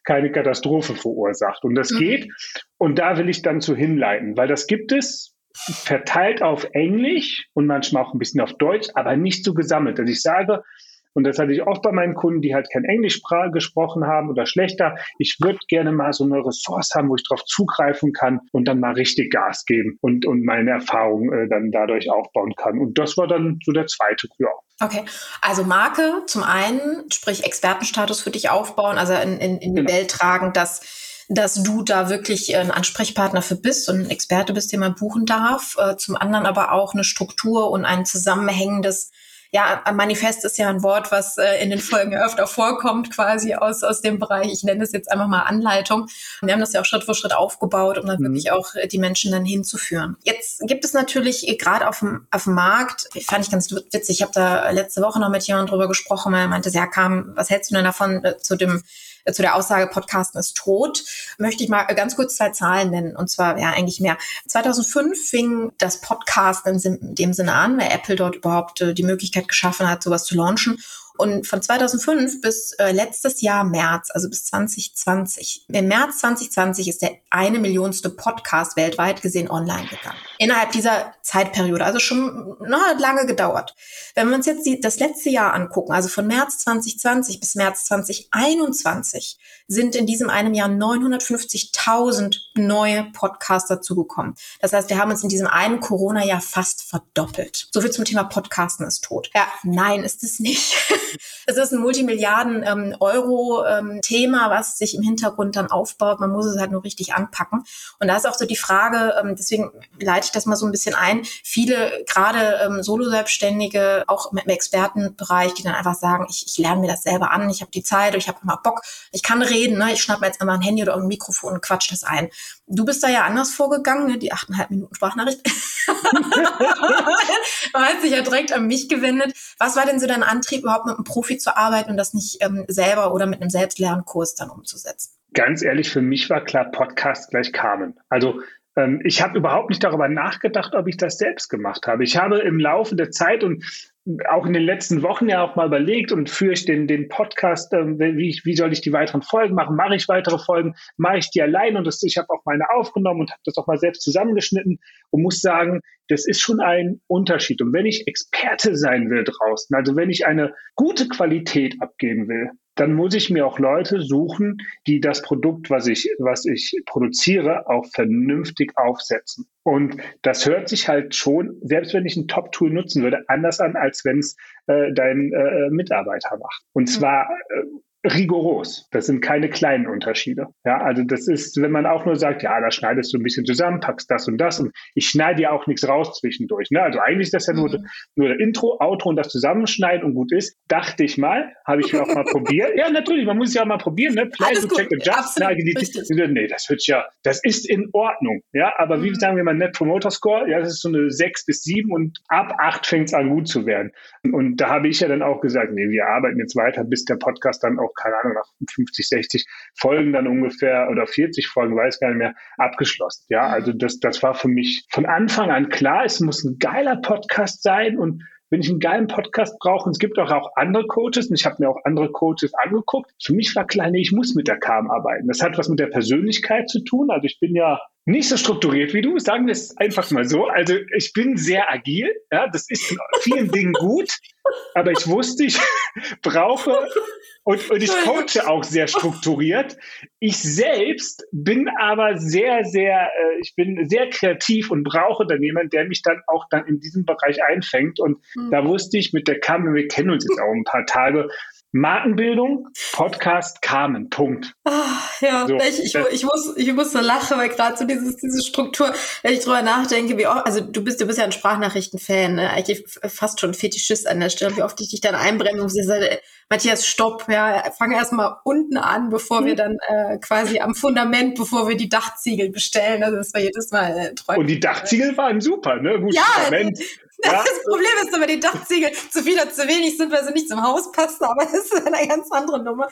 keine 0.06 0.32
Katastrophe 0.32 0.96
verursacht. 0.96 1.64
Und 1.64 1.76
das 1.76 1.92
mhm. 1.92 2.00
geht. 2.00 2.28
Und 2.78 3.00
da 3.00 3.18
will 3.18 3.30
ich 3.30 3.42
dann 3.42 3.62
zu 3.62 3.76
hinleiten, 3.76 4.38
weil 4.38 4.48
das 4.48 4.68
gibt 4.68 4.92
es 4.92 5.36
verteilt 5.56 6.42
auf 6.42 6.68
Englisch 6.74 7.48
und 7.54 7.66
manchmal 7.66 8.04
auch 8.04 8.14
ein 8.14 8.20
bisschen 8.20 8.42
auf 8.42 8.54
Deutsch, 8.58 8.88
aber 8.94 9.18
nicht 9.18 9.44
so 9.44 9.54
gesammelt. 9.54 10.00
Also 10.00 10.12
ich 10.12 10.22
sage, 10.22 10.62
und 11.14 11.24
das 11.24 11.40
hatte 11.40 11.52
ich 11.52 11.62
auch 11.62 11.82
bei 11.82 11.92
meinen 11.92 12.14
Kunden, 12.14 12.42
die 12.42 12.54
halt 12.54 12.70
kein 12.72 12.84
Englisch 12.86 13.22
gesprochen 13.52 14.06
haben 14.06 14.30
oder 14.30 14.46
schlechter. 14.46 14.96
Ich 15.18 15.38
würde 15.42 15.60
gerne 15.68 15.92
mal 15.92 16.14
so 16.14 16.24
eine 16.24 16.46
Ressource 16.46 16.92
haben, 16.96 17.10
wo 17.10 17.16
ich 17.16 17.24
darauf 17.28 17.44
zugreifen 17.46 18.14
kann 18.14 18.40
und 18.52 18.68
dann 18.68 18.80
mal 18.80 18.94
richtig 18.94 19.32
Gas 19.32 19.66
geben 19.66 19.98
und, 20.02 20.26
und 20.26 20.46
meine 20.46 20.72
Erfahrung 20.72 21.32
äh, 21.34 21.48
dann 21.50 21.72
dadurch 21.72 22.10
aufbauen 22.12 22.54
kann. 22.56 22.80
Und 22.80 22.98
das 22.98 23.18
war 23.18 23.28
dann 23.28 23.60
so 23.64 23.72
der 23.72 23.88
zweite 23.88 24.28
ja. 24.38 24.50
Okay, 24.82 25.04
also 25.42 25.64
Marke 25.64 26.24
zum 26.28 26.44
einen, 26.44 27.12
sprich 27.12 27.44
Expertenstatus 27.44 28.22
für 28.22 28.32
dich 28.32 28.50
aufbauen, 28.50 28.98
also 28.98 29.14
in, 29.14 29.38
in, 29.38 29.58
in 29.58 29.76
die 29.76 29.82
genau. 29.82 29.92
Welt 29.92 30.12
tragen, 30.12 30.54
dass 30.54 30.82
dass 31.32 31.62
du 31.62 31.84
da 31.84 32.10
wirklich 32.10 32.58
ein 32.58 32.72
Ansprechpartner 32.72 33.44
für 33.44 33.56
bist 33.56 33.88
und 33.88 34.00
ein 34.00 34.10
Experte 34.10 34.52
bist, 34.52 34.74
den 34.74 34.80
man 34.80 34.96
buchen 34.96 35.28
darf. 35.28 35.78
Äh, 35.78 35.96
zum 35.96 36.16
anderen 36.16 36.48
aber 36.48 36.72
auch 36.72 36.96
eine 36.96 37.04
Struktur 37.04 37.70
und 37.70 37.86
ein 37.86 38.04
zusammenhängendes 38.04 39.12
ja, 39.52 39.84
Manifest 39.94 40.46
ist 40.46 40.58
ja 40.60 40.70
ein 40.70 40.84
Wort, 40.84 41.12
was 41.12 41.38
äh, 41.38 41.64
in 41.64 41.72
den 41.72 41.80
Folgen 41.80 42.16
öfter 42.16 42.46
vorkommt, 42.46 43.12
quasi 43.12 43.56
aus, 43.56 43.84
aus 43.84 44.02
dem 44.02 44.20
Bereich. 44.20 44.52
Ich 44.52 44.64
nenne 44.64 44.84
es 44.84 44.92
jetzt 44.92 45.12
einfach 45.12 45.28
mal 45.28 45.42
Anleitung. 45.42 46.08
Wir 46.42 46.54
haben 46.54 46.60
das 46.60 46.74
ja 46.74 46.82
auch 46.82 46.86
Schritt 46.86 47.04
für 47.04 47.16
Schritt 47.16 47.34
aufgebaut, 47.34 47.98
um 47.98 48.06
dann 48.06 48.20
mhm. 48.20 48.26
wirklich 48.26 48.52
auch 48.52 48.76
äh, 48.76 48.88
die 48.88 49.00
Menschen 49.00 49.32
dann 49.32 49.46
hinzuführen. 49.46 50.18
Jetzt 50.24 50.62
gibt 50.68 50.86
es 50.86 50.94
natürlich 50.94 51.48
äh, 51.48 51.56
gerade 51.56 51.88
auf 51.88 52.00
dem, 52.00 52.28
auf 52.30 52.44
dem 52.44 52.54
Markt, 52.54 53.10
fand 53.26 53.46
ich 53.46 53.52
ganz 53.52 53.72
witzig, 53.72 54.18
ich 54.18 54.22
habe 54.22 54.32
da 54.34 54.70
letzte 54.70 55.02
Woche 55.02 55.20
noch 55.20 55.30
mit 55.30 55.44
jemandem 55.44 55.72
drüber 55.72 55.88
gesprochen, 55.88 56.32
weil 56.32 56.42
er 56.42 56.48
meinte, 56.48 56.70
ja, 56.70 56.86
kam, 56.86 57.32
was 57.36 57.50
hältst 57.50 57.72
du 57.72 57.76
denn 57.76 57.86
davon 57.86 58.24
äh, 58.24 58.38
zu 58.38 58.56
dem 58.56 58.84
zu 59.32 59.42
der 59.42 59.56
Aussage, 59.56 59.88
Podcasten 59.88 60.40
ist 60.40 60.58
tot, 60.58 61.04
möchte 61.38 61.64
ich 61.64 61.70
mal 61.70 61.84
ganz 61.84 62.16
kurz 62.16 62.36
zwei 62.36 62.50
Zahlen 62.50 62.92
nennen. 62.92 63.16
Und 63.16 63.30
zwar, 63.30 63.58
ja, 63.60 63.72
eigentlich 63.72 64.00
mehr. 64.00 64.18
2005 64.48 65.30
fing 65.30 65.72
das 65.78 66.02
Podcasten 66.02 66.80
in 66.80 67.16
dem 67.16 67.34
Sinne 67.34 67.54
an, 67.54 67.78
weil 67.78 67.92
Apple 67.92 68.16
dort 68.16 68.36
überhaupt 68.36 68.82
äh, 68.82 68.94
die 68.94 69.04
Möglichkeit 69.04 69.48
geschaffen 69.48 69.90
hat, 69.90 70.04
sowas 70.04 70.26
zu 70.26 70.36
launchen. 70.36 70.78
Und 71.20 71.46
von 71.46 71.62
2005 71.62 72.40
bis 72.40 72.72
äh, 72.80 72.92
letztes 72.92 73.42
Jahr 73.42 73.66
März, 73.66 74.10
also 74.14 74.30
bis 74.30 74.46
2020, 74.46 75.66
im 75.68 75.88
März 75.90 76.20
2020 76.20 76.88
ist 76.88 77.02
der 77.02 77.12
eine 77.30 77.60
Millionste 77.60 78.10
Podcast 78.10 78.78
weltweit 78.78 79.22
gesehen 79.22 79.52
online 79.52 79.88
gegangen. 79.90 80.18
Innerhalb 80.38 80.72
dieser 80.72 81.14
Zeitperiode, 81.22 81.84
also 81.84 82.00
schon 82.00 82.56
na, 82.62 82.94
lange 82.98 83.26
gedauert. 83.26 83.76
Wenn 84.16 84.30
wir 84.30 84.36
uns 84.36 84.46
jetzt 84.46 84.66
die, 84.66 84.80
das 84.80 85.00
letzte 85.00 85.30
Jahr 85.30 85.54
angucken, 85.54 85.92
also 85.92 86.08
von 86.08 86.26
März 86.26 86.60
2020 86.60 87.42
bis 87.42 87.56
März 87.56 87.84
2021, 87.86 89.38
sind 89.68 89.98
in 89.98 90.06
diesem 90.06 90.30
einem 90.30 90.54
Jahr 90.54 90.70
950.000 90.70 92.38
neue 92.56 93.12
Podcasts 93.12 93.68
dazugekommen. 93.68 94.36
Das 94.62 94.72
heißt, 94.72 94.90
wir 94.90 94.98
haben 94.98 95.12
uns 95.12 95.22
in 95.22 95.30
diesem 95.30 95.48
einen 95.48 95.82
Corona-Jahr 95.82 96.42
fast 96.42 96.84
verdoppelt. 96.84 97.68
So 97.72 97.82
viel 97.82 97.92
zum 97.92 98.06
Thema 98.06 98.24
Podcasten 98.24 98.88
ist 98.88 99.04
tot. 99.04 99.30
Ja, 99.36 99.48
nein, 99.64 100.04
ist 100.04 100.24
es 100.24 100.40
nicht. 100.40 100.78
es 101.46 101.58
ist 101.58 101.74
ein 101.74 101.80
Multimilliarden-Euro-Thema, 101.80 104.46
ähm, 104.46 104.52
was 104.52 104.78
sich 104.78 104.96
im 104.96 105.02
Hintergrund 105.02 105.56
dann 105.56 105.72
aufbaut. 105.72 106.20
Man 106.20 106.32
muss 106.32 106.46
es 106.46 106.60
halt 106.60 106.72
nur 106.72 106.84
richtig 106.84 107.14
anpacken. 107.14 107.64
Und 108.00 108.08
da 108.08 108.18
ist 108.18 108.28
auch 108.28 108.36
so 108.36 108.46
die 108.46 108.56
Frage, 108.56 109.16
ähm, 109.20 109.36
deswegen 109.36 109.72
leite 110.00 110.26
ich 110.26 110.32
das 110.32 110.46
mal 110.46 110.56
so 110.56 110.66
ein 110.66 110.72
bisschen 110.72 110.96
ein. 110.96 111.24
Viele, 111.44 112.06
gerade 112.08 112.60
ähm, 112.64 112.82
Solo-Selbstständige, 112.84 114.04
auch 114.08 114.32
im 114.32 114.38
Expertenbereich, 114.38 115.54
die 115.54 115.64
dann 115.64 115.76
einfach 115.76 115.96
sagen, 115.96 116.28
ich, 116.30 116.46
ich 116.48 116.58
lerne 116.58 116.82
mir 116.82 116.88
das 116.88 117.04
selber 117.04 117.32
an, 117.32 117.50
ich 117.50 117.62
habe 117.62 117.72
die 117.72 117.84
Zeit, 117.84 118.16
ich 118.16 118.28
habe 118.28 118.40
immer 118.44 118.60
Bock, 118.64 118.82
ich 119.12 119.24
kann 119.24 119.42
reden, 119.42 119.78
ne? 119.78 119.94
ich 119.94 120.02
schnapp 120.02 120.22
mir 120.22 120.28
jetzt 120.28 120.42
immer 120.42 120.54
ein 120.54 120.62
Handy 120.62 120.84
oder 120.84 120.96
ein 120.96 121.08
Mikrofon 121.08 121.54
und 121.54 121.62
quatsch 121.62 121.92
das 121.92 122.04
ein. 122.04 122.30
Du 122.70 122.86
bist 122.86 123.04
da 123.04 123.10
ja 123.10 123.24
anders 123.24 123.52
vorgegangen, 123.52 124.08
ne? 124.08 124.18
die 124.20 124.32
achteinhalb 124.32 124.70
Minuten 124.70 124.94
Sprachnachricht. 124.94 125.42
Man 127.74 127.84
hat 127.84 128.02
sich 128.02 128.12
ja 128.12 128.22
direkt 128.22 128.54
an 128.54 128.68
mich 128.68 128.88
gewendet. 128.90 129.34
Was 129.58 129.76
war 129.76 129.86
denn 129.86 130.00
so 130.00 130.06
dein 130.06 130.22
Antrieb, 130.22 130.62
überhaupt 130.62 130.86
mit 130.86 130.96
einem 130.96 131.04
Profi 131.04 131.40
zu 131.40 131.58
arbeiten 131.58 131.90
und 131.90 131.98
das 131.98 132.14
nicht 132.14 132.38
ähm, 132.42 132.66
selber 132.68 133.14
oder 133.14 133.26
mit 133.26 133.42
einem 133.42 133.50
Selbstlernkurs 133.50 134.36
dann 134.36 134.52
umzusetzen? 134.52 135.16
Ganz 135.34 135.64
ehrlich, 135.64 135.90
für 135.90 136.02
mich 136.02 136.30
war 136.30 136.44
klar, 136.44 136.66
Podcast 136.72 137.32
gleich 137.32 137.52
Carmen. 137.52 138.00
Also 138.08 138.42
ähm, 138.76 139.02
ich 139.04 139.22
habe 139.22 139.38
überhaupt 139.38 139.70
nicht 139.70 139.84
darüber 139.84 140.08
nachgedacht, 140.08 140.76
ob 140.76 140.88
ich 140.88 140.98
das 140.98 141.18
selbst 141.18 141.50
gemacht 141.50 141.88
habe. 141.88 142.04
Ich 142.04 142.18
habe 142.18 142.40
im 142.40 142.60
Laufe 142.60 142.96
der 142.96 143.12
Zeit 143.12 143.44
und 143.44 143.64
auch 144.30 144.46
in 144.46 144.54
den 144.54 144.64
letzten 144.64 145.02
Wochen 145.04 145.30
ja 145.30 145.44
auch 145.44 145.56
mal 145.56 145.68
überlegt 145.68 146.12
und 146.12 146.30
führe 146.30 146.54
ich 146.54 146.66
den, 146.66 146.88
den 146.88 147.10
Podcast, 147.10 147.74
äh, 147.74 147.86
wie, 147.98 148.40
wie 148.44 148.56
soll 148.56 148.74
ich 148.74 148.82
die 148.82 148.94
weiteren 148.94 149.22
Folgen 149.22 149.56
machen? 149.56 149.76
Mache 149.76 149.96
ich 149.96 150.08
weitere 150.08 150.38
Folgen? 150.38 150.76
Mache 150.98 151.20
ich 151.20 151.30
die 151.30 151.42
allein? 151.42 151.78
Und 151.78 151.86
das, 151.86 152.02
ich 152.04 152.18
habe 152.18 152.30
auch 152.30 152.44
meine 152.46 152.70
aufgenommen 152.72 153.22
und 153.22 153.32
habe 153.32 153.42
das 153.46 153.58
auch 153.58 153.68
mal 153.68 153.78
selbst 153.78 154.02
zusammengeschnitten 154.02 154.80
und 155.12 155.22
muss 155.22 155.42
sagen, 155.42 155.82
das 156.08 156.28
ist 156.28 156.42
schon 156.42 156.60
ein 156.60 157.02
Unterschied. 157.08 157.62
Und 157.62 157.72
wenn 157.74 157.86
ich 157.86 158.08
Experte 158.08 158.76
sein 158.76 159.10
will 159.10 159.24
draußen, 159.24 159.76
also 159.76 159.96
wenn 159.96 160.10
ich 160.10 160.26
eine 160.26 160.54
gute 160.76 161.08
Qualität 161.08 161.76
abgeben 161.82 162.28
will, 162.28 162.52
dann 162.80 162.94
muss 162.94 163.14
ich 163.14 163.30
mir 163.30 163.46
auch 163.46 163.60
Leute 163.60 164.02
suchen, 164.02 164.58
die 164.88 165.02
das 165.02 165.22
Produkt, 165.22 165.70
was 165.70 165.86
ich, 165.88 166.10
was 166.18 166.46
ich 166.46 166.82
produziere, 166.86 167.68
auch 167.68 167.86
vernünftig 167.94 168.72
aufsetzen. 168.78 169.48
Und 169.64 169.98
das 170.22 170.46
hört 170.46 170.70
sich 170.70 170.88
halt 170.88 171.14
schon, 171.14 171.58
selbst 171.62 171.94
wenn 171.94 172.06
ich 172.06 172.16
ein 172.16 172.30
Top-Tool 172.30 172.72
nutzen 172.72 173.04
würde, 173.04 173.24
anders 173.28 173.60
an, 173.60 173.76
als 173.76 173.99
wenn 174.06 174.20
es 174.20 174.36
äh, 174.68 174.92
dein 174.94 175.32
äh, 175.34 175.70
Mitarbeiter 175.70 176.38
macht. 176.38 176.64
Und 176.74 176.88
zwar 176.88 177.30
äh, 177.50 177.64
rigoros. 178.06 178.88
Das 178.92 179.08
sind 179.08 179.22
keine 179.22 179.50
kleinen 179.50 179.88
Unterschiede. 179.88 180.48
Ja, 180.66 180.78
also 180.78 181.04
das 181.04 181.28
ist, 181.28 181.62
wenn 181.62 181.72
man 181.72 181.86
auch 181.86 182.06
nur 182.06 182.16
sagt, 182.16 182.44
ja, 182.44 182.60
da 182.60 182.72
schneidest 182.72 183.14
du 183.14 183.18
ein 183.18 183.24
bisschen 183.24 183.46
zusammen, 183.46 183.82
packst 183.82 184.10
das 184.10 184.28
und 184.28 184.38
das 184.38 184.60
und 184.60 184.72
ich 184.96 185.10
schneide 185.10 185.42
ja 185.42 185.52
auch 185.52 185.68
nichts 185.68 185.88
raus 185.88 186.18
zwischendurch. 186.20 186.72
Ne? 186.72 186.82
Also 186.82 187.00
eigentlich 187.00 187.28
ist 187.28 187.34
das 187.34 187.48
ja 187.48 187.54
nur, 187.54 187.70
mhm. 187.70 187.86
nur 188.16 188.30
der 188.30 188.40
Intro, 188.40 188.78
Outro 188.80 189.10
und 189.10 189.18
das 189.18 189.28
Zusammenschneiden 189.30 190.06
und 190.06 190.14
gut 190.14 190.32
ist. 190.32 190.58
Dachte 190.70 191.04
ich 191.04 191.18
mal, 191.18 191.52
habe 191.66 191.82
ich 191.82 191.94
auch 191.96 192.08
mal 192.08 192.24
probiert. 192.32 192.72
Ja, 192.78 192.90
natürlich, 192.90 193.26
man 193.26 193.38
muss 193.38 193.50
es 193.50 193.56
ja 193.56 193.64
auch 193.64 193.68
mal 193.68 193.78
probieren. 193.78 194.14
Ne? 194.14 194.28
Play 194.28 194.54
to 194.54 194.68
check 194.68 194.92
and 194.94 195.06
just. 195.06 195.40
Ne? 195.40 196.28
Nee, 196.30 196.48
das 196.48 196.70
wird 196.70 196.86
ja, 196.88 197.06
das 197.24 197.44
ist 197.44 197.70
in 197.70 197.90
Ordnung. 197.92 198.42
Ja, 198.54 198.74
aber 198.78 199.04
wie 199.04 199.10
mhm. 199.10 199.16
sagen 199.16 199.36
wir 199.36 199.44
mal 199.44 199.56
Net 199.56 199.74
Promoter 199.74 200.12
Score? 200.12 200.50
Ja, 200.50 200.60
das 200.60 200.70
ist 200.70 200.82
so 200.82 200.90
eine 200.90 201.10
sechs 201.12 201.46
bis 201.46 201.64
sieben 201.64 201.92
und 201.92 202.18
ab 202.30 202.54
acht 202.60 202.88
fängt 202.88 203.08
es 203.08 203.14
an 203.14 203.30
gut 203.30 203.48
zu 203.50 203.66
werden. 203.66 203.92
Und 204.24 204.58
da 204.58 204.70
habe 204.70 204.88
ich 204.88 205.02
ja 205.02 205.10
dann 205.10 205.22
auch 205.22 205.42
gesagt, 205.42 205.74
nee, 205.74 205.90
wir 205.90 206.06
arbeiten 206.06 206.40
jetzt 206.40 206.56
weiter, 206.56 206.84
bis 206.86 207.04
der 207.04 207.16
Podcast 207.16 207.64
dann 207.64 207.78
auch, 207.78 207.89
keine 207.96 208.18
Ahnung, 208.18 208.34
nach 208.34 208.48
50, 208.74 209.08
60 209.08 209.46
Folgen 209.80 210.14
dann 210.14 210.28
ungefähr 210.28 210.90
oder 210.90 211.08
40 211.08 211.48
Folgen, 211.48 211.76
weiß 211.76 212.00
gar 212.00 212.10
nicht 212.10 212.18
mehr, 212.18 212.36
abgeschlossen. 212.58 213.26
Ja, 213.30 213.48
mhm. 213.48 213.54
also 213.54 213.74
das, 213.74 214.00
das 214.00 214.22
war 214.24 214.34
für 214.34 214.48
mich 214.48 214.86
von 214.92 215.06
Anfang 215.06 215.52
an 215.52 215.70
klar, 215.70 216.06
es 216.06 216.20
muss 216.20 216.44
ein 216.44 216.58
geiler 216.60 216.98
Podcast 216.98 217.64
sein 217.64 217.98
und 217.98 218.24
wenn 218.50 218.62
ich 218.62 218.70
einen 218.70 218.80
geilen 218.80 219.08
Podcast 219.08 219.60
brauche, 219.60 219.86
und 219.86 219.92
es 219.92 220.00
gibt 220.00 220.18
auch, 220.18 220.32
auch 220.32 220.52
andere 220.56 220.88
Coaches, 220.88 221.30
und 221.30 221.36
ich 221.40 221.46
habe 221.46 221.58
mir 221.60 221.70
auch 221.70 221.78
andere 221.84 222.12
Coaches 222.12 222.52
angeguckt, 222.56 223.12
für 223.22 223.34
mich 223.34 223.56
war 223.56 223.68
klar, 223.68 223.92
nee, 223.92 224.02
ich 224.02 224.12
muss 224.12 224.34
mit 224.34 224.48
der 224.48 224.58
KM 224.58 224.90
arbeiten. 224.90 225.28
Das 225.28 225.42
hat 225.42 225.58
was 225.58 225.70
mit 225.70 225.80
der 225.80 225.88
Persönlichkeit 225.88 226.68
zu 226.70 226.84
tun. 226.84 227.12
Also 227.12 227.26
ich 227.26 227.40
bin 227.40 227.56
ja 227.56 227.80
nicht 228.06 228.28
so 228.28 228.38
strukturiert 228.38 228.94
wie 228.94 229.02
du, 229.02 229.20
sagen 229.20 229.46
wir 229.46 229.52
es 229.52 229.78
einfach 229.78 230.10
mal 230.12 230.26
so. 230.26 230.46
Also 230.48 230.76
ich 230.96 231.14
bin 231.14 231.38
sehr 231.38 231.72
agil, 231.72 232.10
ja, 232.32 232.48
das 232.52 232.70
ist 232.70 232.92
in 232.92 232.98
vielen 233.22 233.52
Dingen 233.52 233.74
gut, 233.74 234.18
aber 234.74 234.92
ich 234.92 235.08
wusste, 235.08 235.46
ich 235.46 235.58
brauche 236.22 236.88
und, 237.44 237.70
und 237.72 237.82
ich 237.82 237.90
coache 237.90 238.48
auch 238.48 238.64
sehr 238.64 238.88
strukturiert. 238.88 239.78
Ich 240.20 240.38
selbst 240.38 241.26
bin 241.32 241.68
aber 241.80 242.18
sehr, 242.18 242.64
sehr, 242.66 243.08
äh, 243.08 243.40
ich 243.42 243.56
bin 243.56 243.88
sehr 243.90 244.10
kreativ 244.10 244.70
und 244.70 244.84
brauche 244.84 245.26
dann 245.26 245.42
jemanden, 245.42 245.72
der 245.72 245.86
mich 245.86 246.02
dann 246.02 246.22
auch 246.28 246.46
dann 246.52 246.68
in 246.68 246.80
diesem 246.80 247.06
Bereich 247.06 247.44
einfängt. 247.44 248.00
Und 248.00 248.20
mhm. 248.36 248.52
da 248.52 248.66
wusste 248.66 248.98
ich 248.98 249.14
mit 249.14 249.28
der 249.28 249.40
Carmen, 249.40 249.74
wir 249.74 249.88
kennen 249.88 250.12
uns 250.12 250.26
jetzt 250.30 250.40
auch 250.40 250.54
ein 250.54 250.64
paar 250.64 250.86
Tage, 250.86 251.30
Markenbildung, 251.72 252.68
Podcast 252.94 253.62
Carmen, 253.62 254.10
Punkt. 254.10 254.54
Ach, 254.64 255.22
ja, 255.22 255.48
so. 255.48 255.56
ich, 255.58 255.84
ich, 255.84 255.96
ich, 256.12 256.24
muss, 256.24 256.58
ich 256.58 256.74
muss 256.74 256.92
so 256.92 257.00
lachen, 257.00 257.38
weil 257.38 257.50
gerade 257.50 257.78
so 257.78 257.86
dieses, 257.86 258.16
diese 258.18 258.42
Struktur, 258.42 258.92
wenn 259.22 259.34
ich 259.34 259.42
drüber 259.42 259.62
nachdenke, 259.62 260.18
wie 260.18 260.26
oft, 260.26 260.46
also 260.46 260.62
du 260.62 260.84
bist, 260.84 261.00
du 261.00 261.06
bist 261.06 261.20
ja 261.20 261.26
ein 261.26 261.32
Sprachnachrichten-Fan, 261.32 262.36
ne? 262.36 262.50
eigentlich 262.50 262.84
fast 263.08 263.40
schon 263.40 263.54
Fetischist 263.54 264.08
an 264.08 264.20
der 264.20 264.30
Stelle, 264.30 264.58
wie 264.58 264.64
oft 264.64 264.82
ich 264.82 264.90
dich 264.90 265.02
dann 265.02 265.16
einbremse 265.16 265.62
und 265.62 265.70
sage, 265.70 266.20
Matthias, 266.50 266.88
stopp, 266.88 267.28
ja, 267.30 267.72
fang 267.78 267.92
erstmal 267.92 268.38
unten 268.44 268.78
an, 268.78 269.10
bevor 269.10 269.46
wir 269.46 269.56
dann 269.56 269.78
äh, 269.88 270.18
quasi 270.18 270.60
am 270.60 270.74
Fundament, 270.74 271.36
bevor 271.36 271.68
wir 271.68 271.78
die 271.78 271.90
Dachziegel 271.90 272.50
bestellen. 272.50 273.04
Also 273.04 273.18
das 273.18 273.32
war 273.36 273.42
jedes 273.42 273.70
Mal 273.70 273.96
äh, 273.96 274.16
treu. 274.16 274.36
Und 274.36 274.48
die 274.48 274.60
Dachziegel 274.60 275.16
waren 275.16 275.42
super, 275.42 275.76
ne? 275.76 276.00
Gut, 276.00 276.16
ja, 276.16 276.24
Fundament. 276.24 276.80
Ja. 277.26 277.44
Das 277.44 277.64
Problem 277.64 278.08
ist 278.08 278.16
aber, 278.16 278.28
die 278.28 278.40
Dachziegel 278.40 278.92
zu 279.12 279.22
viel 279.24 279.34
oder 279.34 279.52
zu 279.52 279.68
wenig 279.68 279.98
sind, 279.98 280.12
weil 280.12 280.24
sie 280.24 280.32
nicht 280.32 280.48
zum 280.48 280.64
Haus 280.64 280.92
passen, 280.92 281.26
aber 281.26 281.44
das 281.44 281.54
ist 281.54 281.86
eine 281.86 282.08
ganz 282.08 282.32
andere 282.32 282.64
Nummer. 282.64 282.88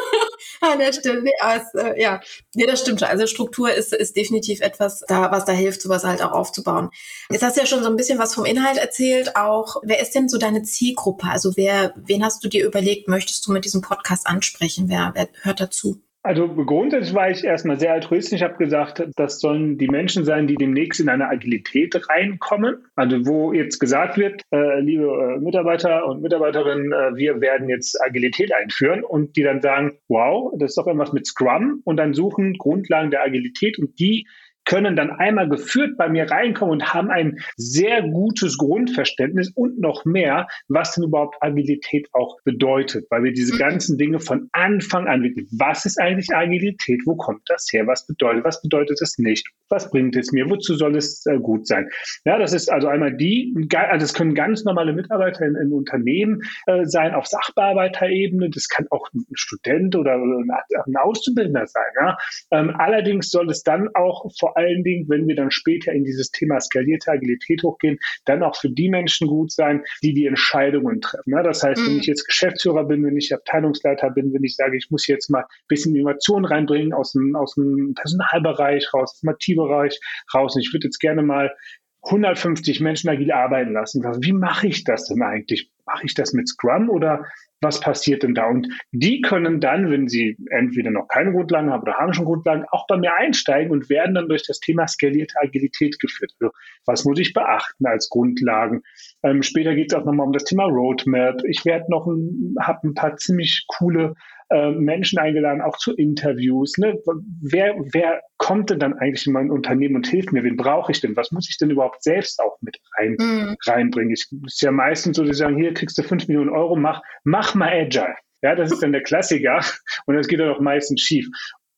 An 0.60 0.78
der 0.78 0.92
Stelle, 0.92 1.22
nee, 1.22 1.32
aber 1.40 1.62
es, 1.62 1.74
äh, 1.74 2.00
ja, 2.00 2.20
nee, 2.54 2.66
das 2.66 2.80
stimmt 2.80 3.00
schon. 3.00 3.08
Also 3.08 3.26
Struktur 3.26 3.72
ist, 3.72 3.94
ist 3.94 4.14
definitiv 4.14 4.60
etwas, 4.60 5.00
da, 5.08 5.30
was 5.32 5.46
da 5.46 5.52
hilft, 5.52 5.80
sowas 5.80 6.04
halt 6.04 6.22
auch 6.22 6.32
aufzubauen. 6.32 6.90
Jetzt 7.30 7.42
hast 7.42 7.56
du 7.56 7.60
ja 7.62 7.66
schon 7.66 7.82
so 7.82 7.88
ein 7.88 7.96
bisschen 7.96 8.18
was 8.18 8.34
vom 8.34 8.44
Inhalt 8.44 8.76
erzählt, 8.76 9.36
auch, 9.36 9.76
wer 9.82 10.00
ist 10.00 10.14
denn 10.14 10.28
so 10.28 10.36
deine 10.36 10.62
Zielgruppe? 10.62 11.26
Also 11.28 11.56
wer, 11.56 11.94
wen 11.96 12.24
hast 12.24 12.44
du 12.44 12.48
dir 12.48 12.66
überlegt, 12.66 13.08
möchtest 13.08 13.46
du 13.46 13.52
mit 13.52 13.64
diesem 13.64 13.80
Podcast 13.80 14.26
ansprechen? 14.26 14.88
Wer, 14.88 15.12
wer 15.14 15.28
hört 15.42 15.60
dazu? 15.60 16.02
Also 16.24 16.48
grundsätzlich 16.48 17.14
war 17.14 17.30
ich 17.30 17.42
erstmal 17.42 17.80
sehr 17.80 17.92
altruistisch. 17.92 18.40
Ich 18.40 18.44
habe 18.44 18.56
gesagt, 18.56 19.02
das 19.16 19.40
sollen 19.40 19.76
die 19.76 19.88
Menschen 19.88 20.24
sein, 20.24 20.46
die 20.46 20.54
demnächst 20.54 21.00
in 21.00 21.08
eine 21.08 21.28
Agilität 21.28 22.08
reinkommen. 22.08 22.86
Also 22.94 23.26
wo 23.26 23.52
jetzt 23.52 23.80
gesagt 23.80 24.16
wird, 24.18 24.40
äh, 24.52 24.80
liebe 24.80 25.04
äh, 25.04 25.40
Mitarbeiter 25.40 26.06
und 26.06 26.22
Mitarbeiterinnen, 26.22 26.92
äh, 26.92 27.16
wir 27.16 27.40
werden 27.40 27.68
jetzt 27.68 28.00
Agilität 28.00 28.54
einführen 28.54 29.02
und 29.02 29.34
die 29.36 29.42
dann 29.42 29.62
sagen, 29.62 29.98
wow, 30.06 30.52
das 30.58 30.70
ist 30.70 30.78
doch 30.78 30.86
irgendwas 30.86 31.12
mit 31.12 31.26
Scrum 31.26 31.80
und 31.84 31.96
dann 31.96 32.14
suchen 32.14 32.54
Grundlagen 32.54 33.10
der 33.10 33.24
Agilität 33.24 33.80
und 33.80 33.98
die 33.98 34.28
können 34.64 34.96
dann 34.96 35.10
einmal 35.10 35.48
geführt 35.48 35.96
bei 35.96 36.08
mir 36.08 36.30
reinkommen 36.30 36.72
und 36.72 36.94
haben 36.94 37.10
ein 37.10 37.38
sehr 37.56 38.02
gutes 38.02 38.58
Grundverständnis 38.58 39.50
und 39.54 39.80
noch 39.80 40.04
mehr, 40.04 40.46
was 40.68 40.94
denn 40.94 41.04
überhaupt 41.04 41.36
Agilität 41.40 42.08
auch 42.12 42.38
bedeutet, 42.44 43.06
weil 43.10 43.24
wir 43.24 43.32
diese 43.32 43.54
mhm. 43.54 43.58
ganzen 43.58 43.98
Dinge 43.98 44.20
von 44.20 44.48
Anfang 44.52 45.06
an 45.08 45.22
wirklich, 45.22 45.48
was 45.58 45.84
ist 45.84 46.00
eigentlich 46.00 46.34
Agilität, 46.34 47.00
wo 47.06 47.16
kommt 47.16 47.42
das 47.46 47.68
her, 47.72 47.86
was 47.86 48.06
bedeutet, 48.06 48.44
was 48.44 48.62
bedeutet 48.62 49.00
es 49.00 49.18
nicht, 49.18 49.48
was 49.68 49.90
bringt 49.90 50.16
es 50.16 50.32
mir, 50.32 50.48
wozu 50.48 50.74
soll 50.74 50.96
es 50.96 51.24
äh, 51.26 51.38
gut 51.38 51.66
sein. 51.66 51.88
Ja, 52.24 52.38
das 52.38 52.52
ist 52.52 52.70
also 52.70 52.88
einmal 52.88 53.16
die, 53.16 53.54
also 53.74 54.04
es 54.04 54.14
können 54.14 54.34
ganz 54.34 54.64
normale 54.64 54.92
Mitarbeiter 54.92 55.44
in, 55.44 55.56
in 55.56 55.72
Unternehmen 55.72 56.42
äh, 56.66 56.84
sein, 56.84 57.14
auf 57.14 57.26
Sachbearbeiterebene, 57.26 58.50
das 58.50 58.68
kann 58.68 58.86
auch 58.90 59.08
ein 59.12 59.24
Student 59.34 59.96
oder 59.96 60.14
ein 60.14 60.96
Auszubildender 60.96 61.66
sein. 61.66 61.82
Ja? 62.00 62.18
Ähm, 62.50 62.74
allerdings 62.78 63.30
soll 63.30 63.50
es 63.50 63.62
dann 63.62 63.88
auch 63.94 64.30
vor 64.38 64.51
vor 64.52 64.62
allen 64.62 64.82
Dingen, 64.82 65.08
wenn 65.08 65.26
wir 65.26 65.34
dann 65.34 65.50
später 65.50 65.92
in 65.92 66.04
dieses 66.04 66.30
Thema 66.30 66.60
skalierte 66.60 67.10
Agilität 67.10 67.62
hochgehen, 67.62 67.98
dann 68.24 68.42
auch 68.42 68.56
für 68.56 68.70
die 68.70 68.88
Menschen 68.88 69.28
gut 69.28 69.52
sein, 69.52 69.82
die 70.02 70.12
die 70.14 70.26
Entscheidungen 70.26 71.00
treffen. 71.00 71.30
Ja, 71.30 71.42
das 71.42 71.62
heißt, 71.62 71.80
mhm. 71.80 71.86
wenn 71.86 71.98
ich 71.98 72.06
jetzt 72.06 72.26
Geschäftsführer 72.26 72.84
bin, 72.84 73.04
wenn 73.04 73.16
ich 73.16 73.32
Abteilungsleiter 73.32 74.10
bin, 74.10 74.32
wenn 74.32 74.44
ich 74.44 74.56
sage, 74.56 74.76
ich 74.76 74.88
muss 74.90 75.06
jetzt 75.06 75.30
mal 75.30 75.40
ein 75.40 75.68
bisschen 75.68 75.94
Innovation 75.94 76.44
reinbringen 76.44 76.92
aus 76.92 77.12
dem, 77.12 77.34
aus 77.34 77.54
dem 77.54 77.94
Personalbereich 77.94 78.92
raus, 78.92 79.12
aus 79.12 79.20
dem 79.20 79.30
IT-Bereich 79.30 79.98
raus. 80.34 80.54
Und 80.54 80.62
ich 80.62 80.72
würde 80.72 80.86
jetzt 80.86 81.00
gerne 81.00 81.22
mal 81.22 81.50
150 82.04 82.80
Menschen 82.80 83.08
agil 83.08 83.30
arbeiten 83.32 83.72
lassen. 83.72 84.02
Wie 84.02 84.32
mache 84.32 84.66
ich 84.66 84.84
das 84.84 85.06
denn 85.06 85.22
eigentlich? 85.22 85.70
Mache 85.86 86.04
ich 86.04 86.14
das 86.14 86.32
mit 86.32 86.48
Scrum 86.48 86.90
oder 86.90 87.24
was 87.62 87.80
passiert 87.80 88.22
denn 88.22 88.34
da? 88.34 88.46
Und 88.46 88.68
die 88.90 89.20
können 89.20 89.60
dann, 89.60 89.90
wenn 89.90 90.08
sie 90.08 90.36
entweder 90.50 90.90
noch 90.90 91.08
keine 91.08 91.32
Grundlagen 91.32 91.70
haben 91.70 91.82
oder 91.82 91.94
haben 91.94 92.12
schon 92.12 92.24
Grundlagen, 92.24 92.64
auch 92.70 92.86
bei 92.86 92.96
mir 92.96 93.14
einsteigen 93.16 93.72
und 93.72 93.88
werden 93.88 94.14
dann 94.14 94.28
durch 94.28 94.42
das 94.46 94.60
Thema 94.60 94.86
skalierte 94.86 95.38
Agilität 95.40 95.98
geführt. 95.98 96.32
Also, 96.40 96.52
was 96.84 97.04
muss 97.04 97.18
ich 97.18 97.32
beachten 97.32 97.86
als 97.86 98.08
Grundlagen? 98.08 98.82
Ähm, 99.22 99.42
später 99.42 99.74
geht 99.74 99.92
es 99.92 99.98
auch 99.98 100.04
nochmal 100.04 100.26
um 100.26 100.32
das 100.32 100.44
Thema 100.44 100.64
Roadmap. 100.64 101.42
Ich 101.48 101.64
werde 101.64 101.86
noch 101.88 102.06
ein, 102.06 102.56
habe 102.60 102.88
ein 102.88 102.94
paar 102.94 103.16
ziemlich 103.16 103.64
coole 103.68 104.14
äh, 104.52 104.70
Menschen 104.70 105.18
eingeladen, 105.18 105.60
auch 105.60 105.76
zu 105.78 105.94
Interviews. 105.94 106.76
Ne? 106.78 106.98
Wer, 107.40 107.74
wer 107.92 108.20
kommt 108.38 108.70
denn 108.70 108.78
dann 108.78 108.94
eigentlich 108.94 109.26
in 109.26 109.32
mein 109.32 109.50
Unternehmen 109.50 109.96
und 109.96 110.06
hilft 110.06 110.32
mir? 110.32 110.44
Wen 110.44 110.56
brauche 110.56 110.92
ich 110.92 111.00
denn? 111.00 111.16
Was 111.16 111.32
muss 111.32 111.48
ich 111.48 111.58
denn 111.58 111.70
überhaupt 111.70 112.02
selbst 112.02 112.40
auch 112.40 112.58
mit 112.60 112.78
rein, 112.98 113.16
mhm. 113.18 113.56
reinbringen? 113.66 114.12
Ich 114.12 114.26
ist 114.46 114.62
ja 114.62 114.70
meistens 114.70 115.16
so, 115.16 115.24
die 115.24 115.34
sagen, 115.34 115.56
hier 115.56 115.74
kriegst 115.74 115.96
du 115.98 116.02
fünf 116.02 116.28
Millionen 116.28 116.50
Euro, 116.50 116.76
mach, 116.76 117.02
mach 117.24 117.54
mal 117.54 117.72
Agile. 117.72 118.14
Ja, 118.42 118.54
das 118.54 118.72
ist 118.72 118.82
dann 118.82 118.92
der 118.92 119.02
Klassiker 119.02 119.60
und 120.06 120.16
das 120.16 120.26
geht 120.26 120.40
dann 120.40 120.50
auch 120.50 120.60
meistens 120.60 121.00
schief. 121.00 121.28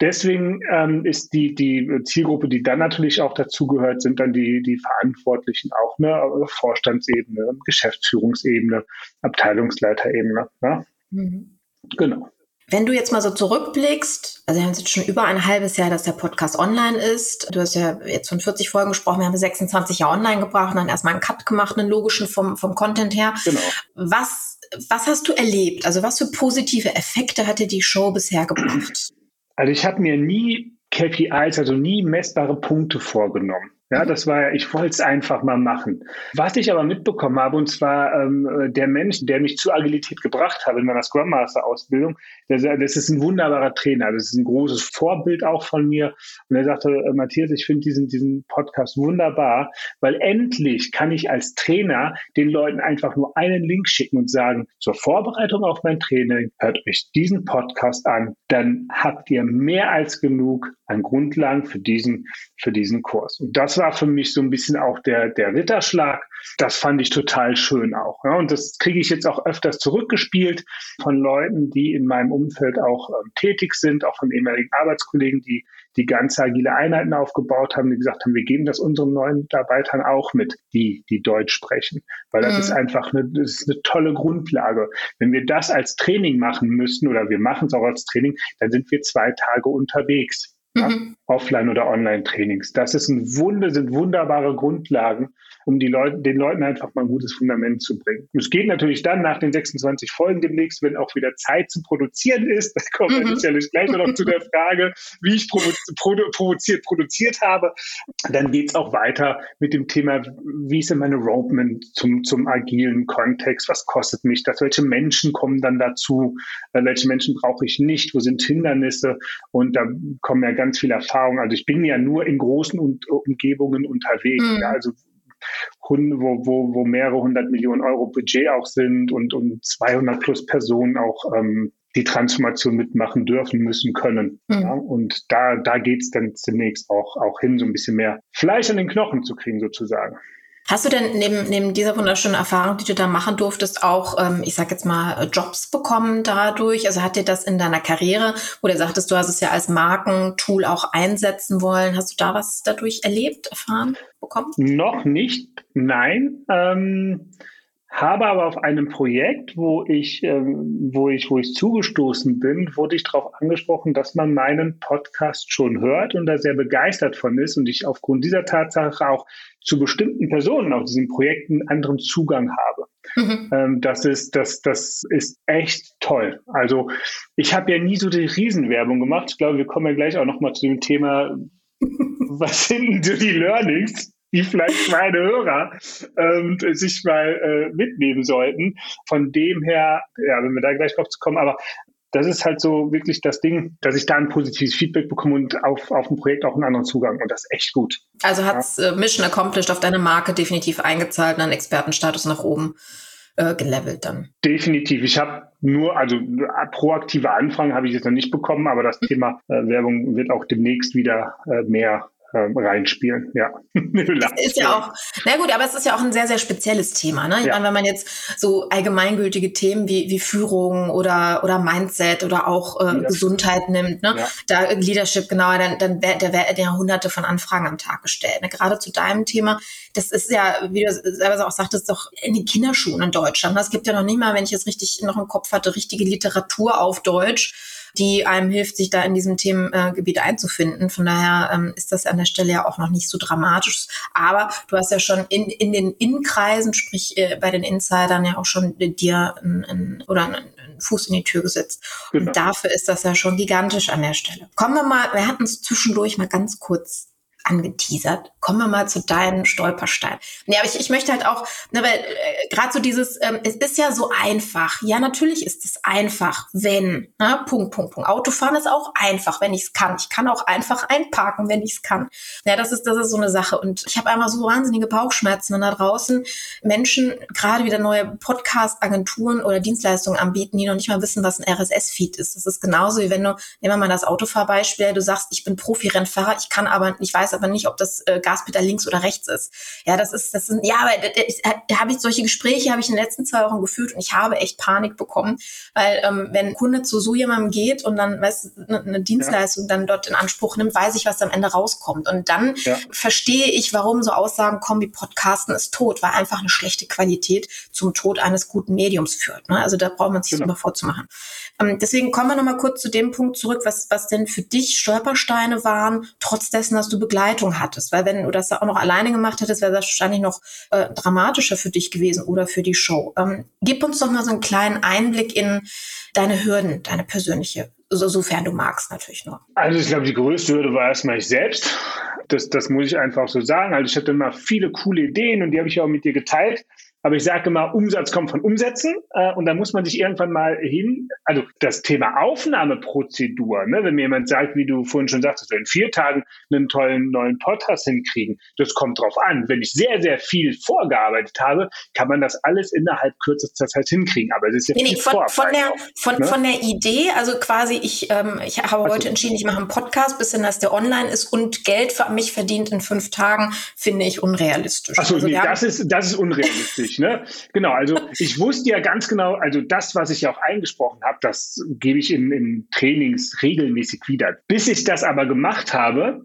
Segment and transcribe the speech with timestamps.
[0.00, 4.76] Deswegen ähm, ist die, die Zielgruppe, die dann natürlich auch dazugehört, sind dann die, die
[4.78, 8.84] Verantwortlichen auch, ne, Vorstandsebene, Geschäftsführungsebene,
[9.22, 10.48] Abteilungsleiterebene.
[10.60, 10.86] Ne?
[11.10, 11.58] Mhm.
[11.96, 12.28] Genau.
[12.70, 15.90] Wenn du jetzt mal so zurückblickst, also wir haben jetzt schon über ein halbes Jahr,
[15.90, 17.48] dass der Podcast online ist.
[17.54, 20.76] Du hast ja jetzt von 40 Folgen gesprochen, wir haben 26 Jahre online gebracht und
[20.76, 23.34] dann erstmal einen Cut gemacht, einen logischen vom, vom Content her.
[23.44, 23.60] Genau.
[23.94, 25.84] Was, was hast du erlebt?
[25.84, 29.10] Also was für positive Effekte hatte die Show bisher gebracht?
[29.56, 33.73] Also ich habe mir nie KPIs, also nie messbare Punkte vorgenommen.
[33.90, 36.04] Ja, das war, ich wollte es einfach mal machen.
[36.34, 40.66] Was ich aber mitbekommen habe, und zwar ähm, der Mensch, der mich zur Agilität gebracht
[40.66, 42.16] hat in meiner Scrum Master Ausbildung,
[42.48, 44.10] der, das ist ein wunderbarer Trainer.
[44.10, 46.14] Das ist ein großes Vorbild auch von mir.
[46.48, 51.30] Und er sagte, äh, Matthias, ich finde diesen, diesen Podcast wunderbar, weil endlich kann ich
[51.30, 56.00] als Trainer den Leuten einfach nur einen Link schicken und sagen, zur Vorbereitung auf mein
[56.00, 61.78] Training, hört euch diesen Podcast an, dann habt ihr mehr als genug an Grundlagen für
[61.78, 62.26] diesen,
[62.58, 63.40] für diesen Kurs.
[63.40, 66.22] Und das war für mich so ein bisschen auch der, der Ritterschlag.
[66.58, 68.20] Das fand ich total schön auch.
[68.24, 68.36] Ja.
[68.36, 70.64] Und das kriege ich jetzt auch öfters zurückgespielt
[71.02, 75.64] von Leuten, die in meinem Umfeld auch ähm, tätig sind, auch von ehemaligen Arbeitskollegen, die
[75.96, 80.02] die ganze agile Einheiten aufgebaut haben, die gesagt haben, wir geben das unseren neuen Mitarbeitern
[80.02, 82.02] auch mit, die, die Deutsch sprechen.
[82.30, 82.60] Weil das mhm.
[82.60, 84.90] ist einfach eine, das ist eine tolle Grundlage.
[85.18, 88.70] Wenn wir das als Training machen müssen oder wir machen es auch als Training, dann
[88.70, 90.53] sind wir zwei Tage unterwegs.
[90.76, 91.16] Ja, mhm.
[91.26, 92.72] Offline- oder Online-Trainings.
[92.72, 95.30] Das ist ein Wunder, sind wunderbare Grundlagen,
[95.64, 98.28] um die Leute, den Leuten einfach mal ein gutes Fundament zu bringen.
[98.34, 102.48] Es geht natürlich dann nach den 26 Folgen demnächst, wenn auch wieder Zeit zu produzieren
[102.50, 102.74] ist.
[102.74, 103.36] Da kommen wir mhm.
[103.36, 107.72] sicherlich gleich noch zu der Frage, wie ich provo produ provoziert produziert habe.
[108.30, 110.22] Dann geht's auch weiter mit dem Thema,
[110.68, 113.68] wie ist denn meine Roadmap zum, zum agilen Kontext?
[113.68, 114.60] Was kostet mich das?
[114.60, 116.36] Welche Menschen kommen dann dazu?
[116.72, 118.14] Äh, welche Menschen brauche ich nicht?
[118.14, 119.18] Wo sind Hindernisse?
[119.52, 119.86] Und da
[120.20, 121.40] kommen ja ganz viele Erfahrungen.
[121.40, 124.44] Also ich bin ja nur in großen Umgebungen unterwegs.
[124.44, 124.60] Mhm.
[124.60, 124.92] Ja, also
[125.88, 130.96] wo, wo, wo mehrere hundert Millionen Euro Budget auch sind und, und 200 plus Personen
[130.96, 134.40] auch ähm, die Transformation mitmachen dürfen, müssen, können.
[134.48, 134.60] Mhm.
[134.60, 138.70] Ja, und da, da geht's dann zunächst auch, auch hin, so ein bisschen mehr Fleisch
[138.70, 140.16] an den Knochen zu kriegen, sozusagen.
[140.66, 144.42] Hast du denn neben, neben dieser wunderschönen Erfahrung, die du da machen durftest, auch, ähm,
[144.44, 146.86] ich sag jetzt mal, Jobs bekommen dadurch?
[146.86, 149.68] Also hat dir das in deiner Karriere, wo du sagtest, du hast es ja als
[149.68, 154.52] Markentool auch einsetzen wollen, hast du da was dadurch erlebt, erfahren, bekommen?
[154.56, 156.46] Noch nicht, nein.
[156.48, 157.30] Ähm,
[157.94, 162.96] habe aber auf einem Projekt, wo ich, ähm, wo ich, wo ich zugestoßen bin, wurde
[162.96, 167.56] ich darauf angesprochen, dass man meinen Podcast schon hört und da sehr begeistert von ist
[167.56, 169.26] und ich aufgrund dieser Tatsache auch
[169.64, 172.88] zu bestimmten Personen auf diesen Projekten anderen Zugang habe.
[173.16, 173.50] Mhm.
[173.52, 176.40] Ähm, das ist, das, das ist echt toll.
[176.46, 176.90] Also
[177.36, 179.30] ich habe ja nie so die Riesenwerbung gemacht.
[179.30, 181.36] Ich glaube, wir kommen ja gleich auch noch mal zu dem Thema,
[181.80, 184.12] was sind denn die Learnings?
[184.34, 185.78] die vielleicht meine Hörer
[186.18, 188.74] ähm, sich mal äh, mitnehmen sollten.
[189.08, 191.56] Von dem her, ja, wenn wir da gleich drauf zu kommen, aber
[192.14, 195.64] das ist halt so wirklich das Ding, dass ich da ein positives Feedback bekomme und
[195.64, 197.18] auf, auf ein Projekt auch einen anderen Zugang.
[197.20, 197.98] Und das ist echt gut.
[198.22, 198.92] Also hat es ja.
[198.92, 202.74] äh, Mission Accomplished auf deine Marke definitiv eingezahlt, einen Expertenstatus nach oben
[203.36, 204.28] äh, gelevelt dann.
[204.44, 205.02] Definitiv.
[205.02, 206.18] Ich habe nur, also
[206.70, 210.44] proaktive Anfragen habe ich jetzt noch nicht bekommen, aber das Thema äh, Werbung wird auch
[210.44, 213.32] demnächst wieder äh, mehr ähm, reinspielen.
[213.34, 213.50] Ja.
[214.36, 214.92] ist ja auch,
[215.24, 217.28] na gut, aber es ist ja auch ein sehr, sehr spezielles Thema.
[217.28, 217.40] Ne?
[217.40, 217.52] Ich ja.
[217.52, 222.80] meine, wenn man jetzt so allgemeingültige Themen wie, wie Führung oder, oder Mindset oder auch
[222.80, 224.14] äh, Gesundheit nimmt, ne?
[224.16, 224.28] Ja.
[224.48, 228.42] da Leadership genauer, dann, dann werden ja hunderte von Anfragen am Tag gestellt.
[228.42, 228.48] Ne?
[228.48, 229.60] Gerade zu deinem Thema,
[229.94, 233.56] das ist ja, wie du selber auch sagtest, doch in den Kinderschuhen in Deutschland.
[233.58, 236.04] Es gibt ja noch nicht mal, wenn ich es richtig noch im Kopf hatte, richtige
[236.04, 240.90] Literatur auf Deutsch die einem hilft, sich da in diesem Themengebiet einzufinden.
[240.90, 243.86] Von daher ähm, ist das an der Stelle ja auch noch nicht so dramatisch.
[244.12, 248.36] Aber du hast ja schon in, in den Innenkreisen, sprich äh, bei den Insidern ja
[248.36, 251.84] auch schon dir ein, ein, oder einen Fuß in die Tür gesetzt.
[252.12, 252.26] Genau.
[252.26, 254.48] Und dafür ist das ja schon gigantisch an der Stelle.
[254.56, 257.13] Kommen wir mal, wir hatten es zwischendurch mal ganz kurz
[257.44, 258.32] angeteasert.
[258.40, 260.18] Kommen wir mal zu deinen Stolperstein.
[260.46, 263.56] Ja, aber ich, ich möchte halt auch, ne, weil äh, gerade so dieses, ähm, es
[263.56, 264.82] ist ja so einfach.
[264.82, 268.08] Ja, natürlich ist es einfach, wenn, ne, Punkt, Punkt, Punkt.
[268.08, 269.96] Autofahren ist auch einfach, wenn ich es kann.
[269.98, 272.08] Ich kann auch einfach einparken, wenn ich es kann.
[272.44, 273.58] Ja, das ist, das ist so eine Sache.
[273.58, 276.24] Und ich habe einmal so wahnsinnige Bauchschmerzen, wenn da draußen
[276.62, 281.52] Menschen gerade wieder neue Podcast-Agenturen oder Dienstleistungen anbieten, die noch nicht mal wissen, was ein
[281.52, 282.36] RSS-Feed ist.
[282.36, 285.56] Das ist genauso wie wenn du, nehmen wir mal das Autofahrbeispiel, du sagst, ich bin
[285.56, 289.28] Profi-Rennfahrer, ich kann aber, ich weiß aber nicht, ob das äh, Gaspedal links oder rechts
[289.28, 289.52] ist.
[289.84, 290.92] Ja, das ist, das sind, ja, aber
[291.44, 294.00] da, da habe ich solche Gespräche habe ich in den letzten zwei Wochen geführt und
[294.00, 295.38] ich habe echt Panik bekommen,
[295.74, 299.64] weil ähm, wenn ein Kunde zu so jemandem geht und dann weißt, eine, eine Dienstleistung
[299.64, 299.76] ja.
[299.76, 302.08] dann dort in Anspruch nimmt, weiß ich, was am Ende rauskommt.
[302.08, 302.76] Und dann ja.
[302.90, 307.48] verstehe ich, warum so Aussagen kommen wie Podcasten ist tot, weil einfach eine schlechte Qualität
[307.72, 309.48] zum Tod eines guten Mediums führt.
[309.48, 309.60] Ne?
[309.60, 310.44] Also da braucht man sich genau.
[310.44, 311.08] immer vorzumachen.
[311.60, 314.78] Ähm, deswegen kommen wir nochmal kurz zu dem Punkt zurück, was, was denn für dich
[314.78, 317.92] Stolpersteine waren, trotz dessen, dass du begleitet Begleitung hattest.
[317.92, 321.56] Weil wenn du das auch noch alleine gemacht hättest, wäre das wahrscheinlich noch äh, dramatischer
[321.56, 323.14] für dich gewesen oder für die Show.
[323.16, 325.62] Ähm, gib uns doch mal so einen kleinen Einblick in
[326.12, 329.40] deine Hürden, deine persönliche, so, sofern du magst natürlich nur.
[329.54, 331.76] Also ich glaube, die größte Hürde war erstmal ich selbst.
[332.28, 333.74] Das, das muss ich einfach so sagen.
[333.74, 336.64] Also ich hatte immer viele coole Ideen und die habe ich auch mit dir geteilt.
[337.04, 340.32] Aber ich sage immer, Umsatz kommt von Umsätzen äh, und da muss man sich irgendwann
[340.32, 345.20] mal hin, also das Thema Aufnahmeprozedur, ne, wenn mir jemand sagt, wie du vorhin schon
[345.20, 349.44] sagtest, in vier Tagen einen tollen neuen Podcast hinkriegen, das kommt drauf an.
[349.48, 354.32] Wenn ich sehr, sehr viel vorgearbeitet habe, kann man das alles innerhalb kürzester Zeit hinkriegen.
[354.34, 356.26] Aber es ist ja nee, viel nee, von, von, der, von, ne?
[356.26, 360.18] von der Idee, also quasi ich, ähm, ich habe heute entschieden, ich mache einen Podcast,
[360.18, 364.06] bis hin, dass der online ist und Geld für mich verdient in fünf Tagen, finde
[364.06, 364.98] ich unrealistisch.
[364.98, 367.24] Achso, also, nee, das ist, das ist unrealistisch ich, ne?
[367.52, 371.18] Genau, also ich wusste ja ganz genau, also das, was ich ja auch eingesprochen habe,
[371.20, 374.36] das gebe ich in, in Trainings regelmäßig wieder.
[374.48, 376.24] Bis ich das aber gemacht habe,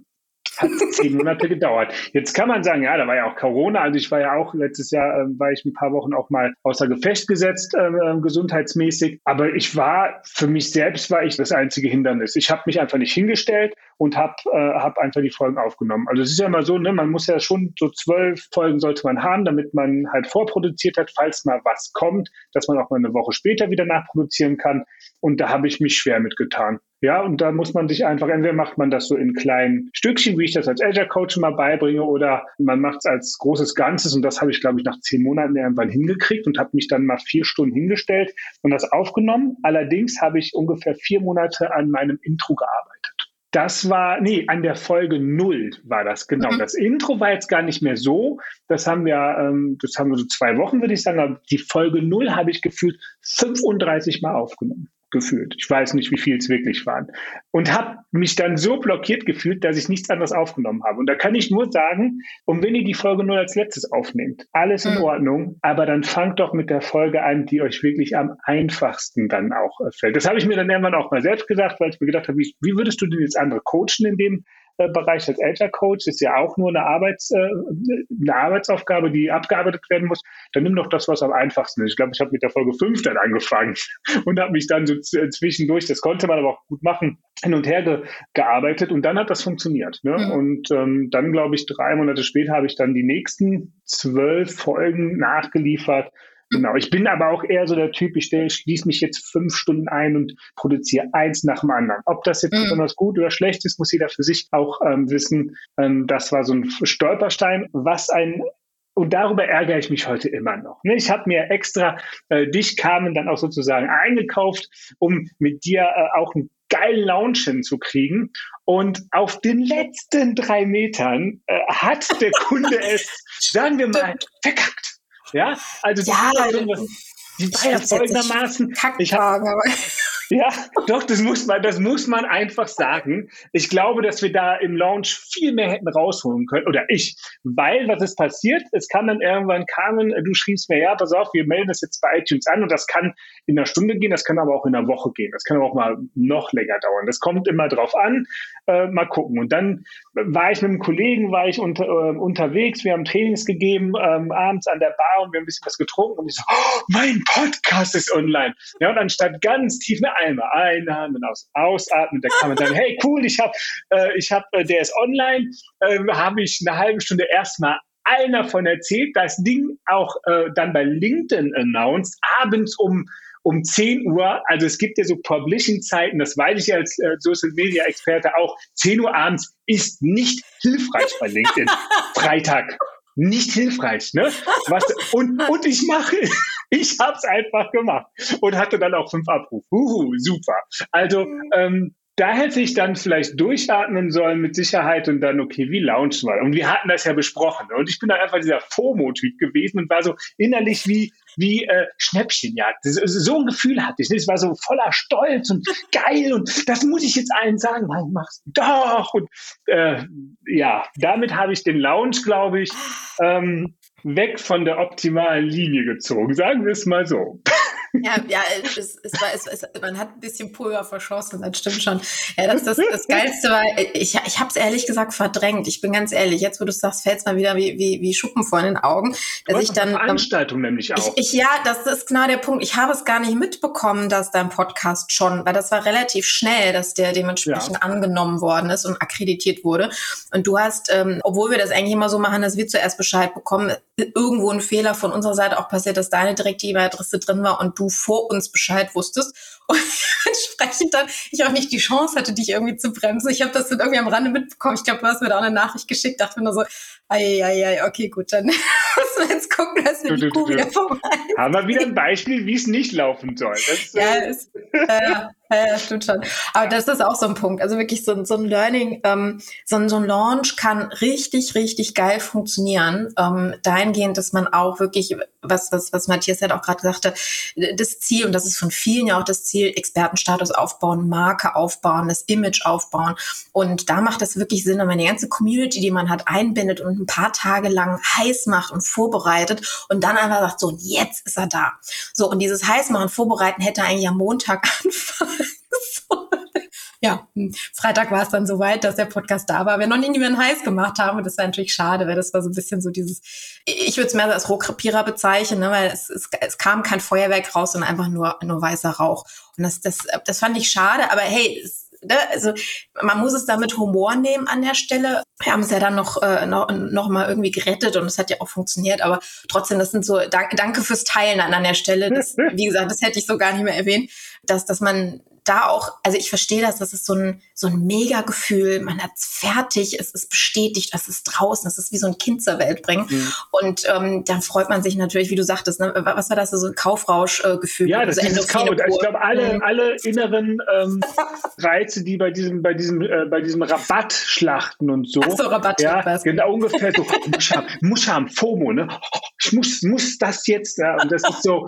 [0.59, 1.93] hat zehn Monate gedauert.
[2.13, 3.81] Jetzt kann man sagen, ja, da war ja auch Corona.
[3.81, 6.53] Also ich war ja auch letztes Jahr, äh, war ich ein paar Wochen auch mal
[6.63, 7.89] außer Gefecht gesetzt, äh,
[8.21, 9.21] gesundheitsmäßig.
[9.23, 12.35] Aber ich war, für mich selbst war ich das einzige Hindernis.
[12.35, 16.07] Ich habe mich einfach nicht hingestellt und habe äh, hab einfach die Folgen aufgenommen.
[16.07, 19.01] Also es ist ja immer so, ne, man muss ja schon so zwölf Folgen sollte
[19.05, 22.97] man haben, damit man halt vorproduziert hat, falls mal was kommt, dass man auch mal
[22.97, 24.85] eine Woche später wieder nachproduzieren kann.
[25.19, 26.79] Und da habe ich mich schwer mitgetan.
[27.01, 30.37] Ja, und da muss man sich einfach, entweder macht man das so in kleinen Stückchen,
[30.37, 34.13] wie ich das als Agile Coach mal beibringe, oder man macht es als großes Ganzes.
[34.13, 37.05] Und das habe ich, glaube ich, nach zehn Monaten irgendwann hingekriegt und habe mich dann
[37.05, 38.33] mal vier Stunden hingestellt
[38.63, 39.55] und das aufgenommen.
[39.63, 42.89] Allerdings habe ich ungefähr vier Monate an meinem Intro gearbeitet.
[43.51, 46.51] Das war, nee, an der Folge null war das, genau.
[46.51, 46.59] Mhm.
[46.59, 48.39] Das Intro war jetzt gar nicht mehr so.
[48.67, 51.19] Das haben wir, ähm, das haben wir so zwei Wochen, würde ich sagen.
[51.19, 55.55] Aber die Folge null habe ich gefühlt 35 Mal aufgenommen gefühlt.
[55.57, 57.07] Ich weiß nicht, wie viel es wirklich waren.
[57.51, 60.99] Und habe mich dann so blockiert gefühlt, dass ich nichts anderes aufgenommen habe.
[60.99, 64.45] Und da kann ich nur sagen, und wenn ihr die Folge nur als letztes aufnehmt,
[64.51, 65.03] alles in mhm.
[65.03, 69.51] Ordnung, aber dann fangt doch mit der Folge an, die euch wirklich am einfachsten dann
[69.51, 70.15] auch äh, fällt.
[70.15, 72.37] Das habe ich mir dann irgendwann auch mal selbst gesagt, weil ich mir gedacht habe,
[72.37, 74.43] wie, wie würdest du denn jetzt andere coachen in dem
[74.87, 79.81] Bereich als Agile Coach ist ja auch nur eine, Arbeits, äh, eine Arbeitsaufgabe, die abgearbeitet
[79.89, 80.21] werden muss.
[80.53, 81.91] Dann nimm doch das, was am einfachsten ist.
[81.91, 83.75] Ich glaube, ich habe mit der Folge 5 dann angefangen
[84.25, 87.67] und habe mich dann so zwischendurch, das konnte man aber auch gut machen, hin und
[87.67, 89.99] her ge gearbeitet und dann hat das funktioniert.
[90.03, 90.17] Ne?
[90.17, 90.31] Mhm.
[90.31, 95.17] Und ähm, dann, glaube ich, drei Monate später habe ich dann die nächsten zwölf Folgen
[95.17, 96.11] nachgeliefert
[96.51, 99.87] Genau, ich bin aber auch eher so der Typ, ich schließe mich jetzt fünf Stunden
[99.87, 102.01] ein und produziere eins nach dem anderen.
[102.05, 102.63] Ob das jetzt mhm.
[102.63, 105.55] besonders gut oder schlecht ist, muss jeder für sich auch ähm, wissen.
[105.79, 108.41] Ähm, das war so ein Stolperstein, was ein
[108.95, 110.83] und darüber ärgere ich mich heute immer noch.
[110.83, 114.67] Ne, ich habe mir extra äh, dich, Carmen, dann auch sozusagen eingekauft,
[114.99, 118.31] um mit dir äh, auch einen geilen Lounge hinzukriegen.
[118.65, 124.88] Und auf den letzten drei Metern äh, hat der Kunde es, sagen wir mal, verkackt.
[125.33, 128.73] Ja, also ja, die, die war ja folgendermaßen.
[128.97, 129.45] Ich habe
[130.29, 130.49] ja,
[130.87, 133.29] doch, das muss man, das muss man einfach sagen.
[133.51, 137.87] Ich glaube, dass wir da im Launch viel mehr hätten rausholen können, oder ich, weil
[137.87, 138.63] was ist passiert?
[138.71, 141.99] Es kann dann irgendwann kamen, du schriebst mir, ja, pass auf, wir melden das jetzt
[142.01, 143.13] bei iTunes an und das kann
[143.47, 145.67] in einer Stunde gehen, das kann aber auch in einer Woche gehen, das kann aber
[145.67, 147.05] auch mal noch länger dauern.
[147.05, 148.25] Das kommt immer drauf an,
[148.67, 149.39] äh, mal gucken.
[149.39, 153.45] Und dann war ich mit einem Kollegen, war ich unter, äh, unterwegs, wir haben Trainings
[153.45, 156.35] gegeben, ähm, abends an der Bar und wir haben ein bisschen was getrunken und ich
[156.35, 158.53] so, oh, mein Podcast ist online.
[158.79, 162.21] Ja, und anstatt ganz tief, ne, einmal einatmen, aus, ausatmen.
[162.21, 163.53] Da kann man sagen, hey, cool, ich habe,
[163.89, 168.43] äh, ich habe, äh, der ist online, äh, habe ich eine halbe Stunde erstmal einer
[168.43, 173.05] von erzählt, das Ding auch äh, dann bei LinkedIn announced, abends um
[173.43, 177.51] um 10 Uhr, also es gibt ja so Publishing-Zeiten, das weiß ich als äh, Social
[177.55, 181.67] Media Experte auch, 10 Uhr abends ist nicht hilfreich bei LinkedIn.
[182.15, 182.77] Freitag
[183.15, 184.31] nicht hilfreich, ne?
[184.67, 186.17] Was, und, und ich mache,
[186.69, 188.07] ich habe es einfach gemacht
[188.41, 189.65] und hatte dann auch fünf Abrufe.
[189.71, 190.55] Uhu, super.
[190.91, 195.79] Also ähm, da hätte ich dann vielleicht durchatmen sollen mit Sicherheit und dann, okay, wie
[195.79, 196.41] launchen wir?
[196.41, 197.67] Und wir hatten das ja besprochen.
[197.69, 197.77] Ne?
[197.77, 201.85] Und ich bin dann einfach dieser FOMO-Typ gewesen und war so innerlich wie, wie äh,
[201.97, 202.79] Schnäppchenjagd.
[202.83, 204.11] So ein Gefühl hatte ich.
[204.11, 207.87] Es war so voller Stolz und geil und das muss ich jetzt allen sagen.
[207.87, 209.13] Nein, mach's doch.
[209.13, 209.29] Und
[209.67, 210.03] äh,
[210.45, 212.71] ja, damit habe ich den Lounge, glaube ich,
[213.21, 216.33] ähm, weg von der optimalen Linie gezogen.
[216.33, 217.41] Sagen wir es mal so.
[217.93, 221.81] Ja, ja es, es war, es, es, man hat ein bisschen Pulver verschossen, das stimmt
[221.81, 222.01] schon.
[222.37, 225.67] Ja, das, das, das Geilste war, ich, ich habe es ehrlich gesagt verdrängt.
[225.67, 228.13] Ich bin ganz ehrlich, jetzt wo du sagst, fällt es mal wieder wie, wie, wie
[228.13, 229.15] Schuppen vor den Augen.
[229.45, 231.13] Dass ich dann, Veranstaltung nämlich auch.
[231.15, 232.63] Ich, ich, ja, das ist genau der Punkt.
[232.63, 236.73] Ich habe es gar nicht mitbekommen, dass dein Podcast schon, weil das war relativ schnell,
[236.73, 237.81] dass der dementsprechend ja.
[237.81, 239.89] angenommen worden ist und akkreditiert wurde.
[240.31, 243.33] Und du hast, ähm, obwohl wir das eigentlich immer so machen, dass wir zuerst Bescheid
[243.33, 247.59] bekommen, irgendwo ein Fehler von unserer Seite auch passiert, dass deine direkte E-Mail-Adresse drin war
[247.59, 249.35] und du vor uns Bescheid wusstest
[249.67, 249.79] und
[250.25, 253.29] entsprechend dann ich auch nicht die Chance hatte, dich irgendwie zu bremsen.
[253.29, 254.75] Ich habe das dann irgendwie am Rande mitbekommen.
[254.75, 256.63] Ich glaube, du hast mir da auch eine Nachricht geschickt, dachte mir nur so,
[257.07, 258.59] ei, ei, ei, okay, gut, dann müssen
[259.17, 260.99] wir jetzt gucken, dass wir die Kuh wieder vorbei
[261.37, 263.53] Haben wir wieder ein Beispiel, wie es nicht laufen soll.
[263.53, 266.21] Das, ja, äh, es, äh, ja, stimmt schon.
[266.53, 267.63] Aber das ist auch so ein Punkt.
[267.63, 271.95] Also wirklich so, so ein Learning, ähm, so, ein, so ein Launch kann richtig, richtig
[271.95, 273.11] geil funktionieren.
[273.17, 277.15] Ähm, dahingehend, dass man auch wirklich, was, was, was Matthias halt auch gerade sagte,
[277.75, 282.09] das Ziel, und das ist von vielen ja auch das Ziel, Expertenstatus aufbauen, Marke aufbauen,
[282.09, 283.15] das Image aufbauen.
[283.51, 286.79] Und da macht es wirklich Sinn, wenn man die ganze Community, die man hat, einbindet
[286.79, 291.25] und ein paar Tage lang heiß macht und vorbereitet und dann einfach sagt, so, jetzt
[291.25, 291.71] ist er da.
[292.13, 295.38] So, und dieses Heißmachen, Vorbereiten hätte eigentlich am Montag anfangen
[297.01, 299.79] ja, hm, Freitag war es dann soweit, dass der Podcast da war.
[299.79, 301.17] Wir noch nie jemanden heiß gemacht haben.
[301.17, 303.21] Und das war natürlich schade, weil das war so ein bisschen so dieses,
[303.65, 307.55] ich würde es mehr als Rohkrepierer bezeichnen, ne, weil es, es, es kam kein Feuerwerk
[307.55, 309.23] raus, sondern einfach nur, nur weißer Rauch.
[309.57, 312.53] Und das, das, das fand ich schade, aber hey, es, ne, also
[313.01, 315.23] man muss es da mit Humor nehmen an der Stelle.
[315.41, 318.29] Wir haben es ja dann noch, äh, noch, noch mal irgendwie gerettet und es hat
[318.29, 321.73] ja auch funktioniert, aber trotzdem, das sind so, danke, danke fürs Teilen an, an der
[321.73, 322.09] Stelle.
[322.09, 324.11] Das, wie gesagt, das hätte ich so gar nicht mehr erwähnt,
[324.43, 327.85] dass, dass man da auch, also ich verstehe das, das ist so ein, so ein
[327.85, 332.07] Mega-Gefühl, man hat es fertig, es ist bestätigt, es ist draußen, es ist wie so
[332.07, 333.05] ein Kind zur Welt bringen.
[333.09, 333.33] Mhm.
[333.51, 336.67] Und ähm, dann freut man sich natürlich, wie du sagtest, ne, was war das, so
[336.67, 337.89] ein Kaufrausch-Gefühl?
[337.89, 338.69] ja, das also ist Kauf.
[338.69, 339.61] Ich glaube, alle, mhm.
[339.61, 341.01] alle inneren ähm,
[341.57, 345.21] Reize, die bei diesem, bei diesem, äh, bei diesem Rabatt schlachten und so.
[345.23, 345.81] Ach so, Rabatt.
[345.81, 348.87] Ja, genau ungefähr so, muss haben, muss haben, FOMO, ne?
[349.41, 351.65] Ich muss, muss das jetzt, ja, und das ist so,